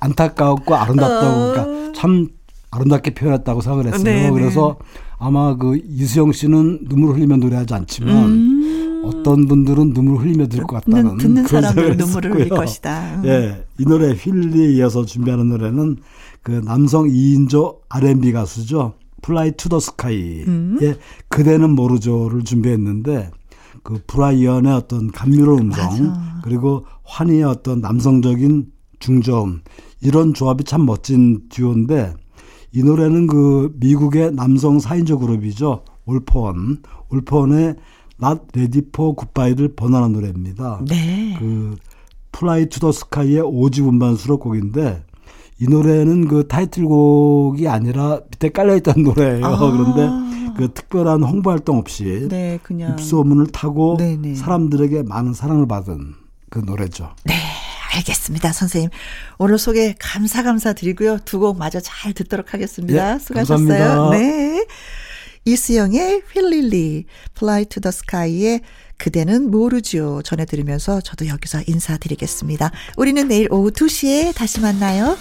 안타까웠고 0.00 0.74
아름답다고 0.74 1.52
그러니까 1.52 1.92
참 1.94 2.28
아름답게 2.70 3.14
표현했다고 3.14 3.60
생각을 3.60 3.86
했어요. 3.86 4.02
네, 4.04 4.22
네. 4.24 4.30
그래서 4.30 4.76
아마 5.18 5.56
그 5.56 5.76
이수영 5.84 6.32
씨는 6.32 6.86
눈물 6.88 7.14
흘리며 7.16 7.36
노래하지 7.36 7.74
않지만 7.74 9.02
어떤 9.04 9.46
분들은 9.46 9.92
눈물 9.92 10.22
흘리며 10.22 10.46
들을 10.46 10.64
것 10.66 10.82
같다는 10.84 11.12
음. 11.12 11.18
듣는 11.18 11.46
생각을 11.46 11.96
눈물을 11.96 12.34
흘릴. 12.34 12.48
것이다. 12.48 13.16
음. 13.16 13.22
예, 13.26 13.64
이 13.78 13.84
노래 13.84 14.12
휠리에 14.12 14.72
이어서 14.74 15.04
준비하는 15.04 15.48
노래는 15.48 15.96
그 16.42 16.52
남성 16.64 17.06
2인조 17.06 17.78
R&B 17.88 18.32
가수죠. 18.32 18.94
플라이 19.22 19.52
투 19.52 19.68
더 19.68 19.78
스카이의 19.80 20.44
음. 20.48 20.78
그대는 21.28 21.70
모르죠를 21.74 22.42
준비했는데 22.44 23.30
그 23.82 24.00
브라이언의 24.06 24.72
어떤 24.72 25.10
감미로운 25.10 25.60
음성 25.64 25.84
맞아. 25.86 26.40
그리고 26.42 26.86
환희의 27.04 27.42
어떤 27.44 27.80
남성적인 27.80 28.66
중저음 28.98 29.60
이런 30.02 30.34
조합이 30.34 30.64
참 30.64 30.86
멋진 30.86 31.42
듀오인데 31.48 32.14
이 32.72 32.82
노래는 32.82 33.26
그 33.26 33.74
미국의 33.80 34.32
남성 34.34 34.78
4인조 34.78 35.18
그룹이죠. 35.20 35.82
올포원. 36.06 36.78
올포원의 37.10 37.74
Not 38.22 38.42
Ready 38.54 38.82
for 38.94 39.14
Goodbye를 39.16 39.74
번안한 39.74 40.12
노래입니다. 40.12 40.80
네. 40.88 41.36
그 41.38 41.76
플라이 42.32 42.66
투 42.66 42.80
더 42.80 42.92
스카이의 42.92 43.42
5집 43.42 43.88
음반 43.88 44.14
수록곡인데 44.16 45.02
이 45.60 45.64
노래는 45.68 46.28
그 46.28 46.46
타이틀곡이 46.46 47.68
아니라 47.68 48.20
밑에 48.30 48.48
깔려있던 48.50 49.02
노래예요. 49.02 49.44
아. 49.44 49.58
그런데 49.58 50.08
그 50.56 50.72
특별한 50.72 51.22
홍보 51.22 51.50
활동 51.50 51.78
없이 51.78 52.26
네, 52.30 52.58
그냥. 52.62 52.92
입소문을 52.92 53.48
타고 53.48 53.96
네네. 53.98 54.34
사람들에게 54.36 55.02
많은 55.02 55.32
사랑을 55.34 55.66
받은 55.66 56.14
그 56.50 56.60
노래죠. 56.60 57.10
네, 57.24 57.34
알겠습니다, 57.92 58.52
선생님. 58.52 58.90
오늘 59.38 59.58
소개 59.58 59.94
감사 59.98 60.42
감사 60.42 60.72
드리고요. 60.72 61.18
두 61.24 61.40
곡 61.40 61.58
마저 61.58 61.80
잘 61.80 62.12
듣도록 62.12 62.52
하겠습니다. 62.54 63.14
예, 63.14 63.18
수고하셨어요. 63.18 63.66
감사합니다. 63.68 64.10
네. 64.18 64.66
이수영의 65.46 66.22
휠릴리, 66.34 67.06
Fly 67.36 67.64
to 67.64 67.80
the 67.80 67.88
Sky의 67.88 68.60
그대는 68.98 69.50
모르죠. 69.50 70.20
전해드리면서 70.22 71.00
저도 71.00 71.26
여기서 71.28 71.62
인사드리겠습니다. 71.66 72.70
우리는 72.98 73.26
내일 73.26 73.48
오후 73.50 73.70
2시에 73.70 74.34
다시 74.34 74.60
만나요. 74.60 75.16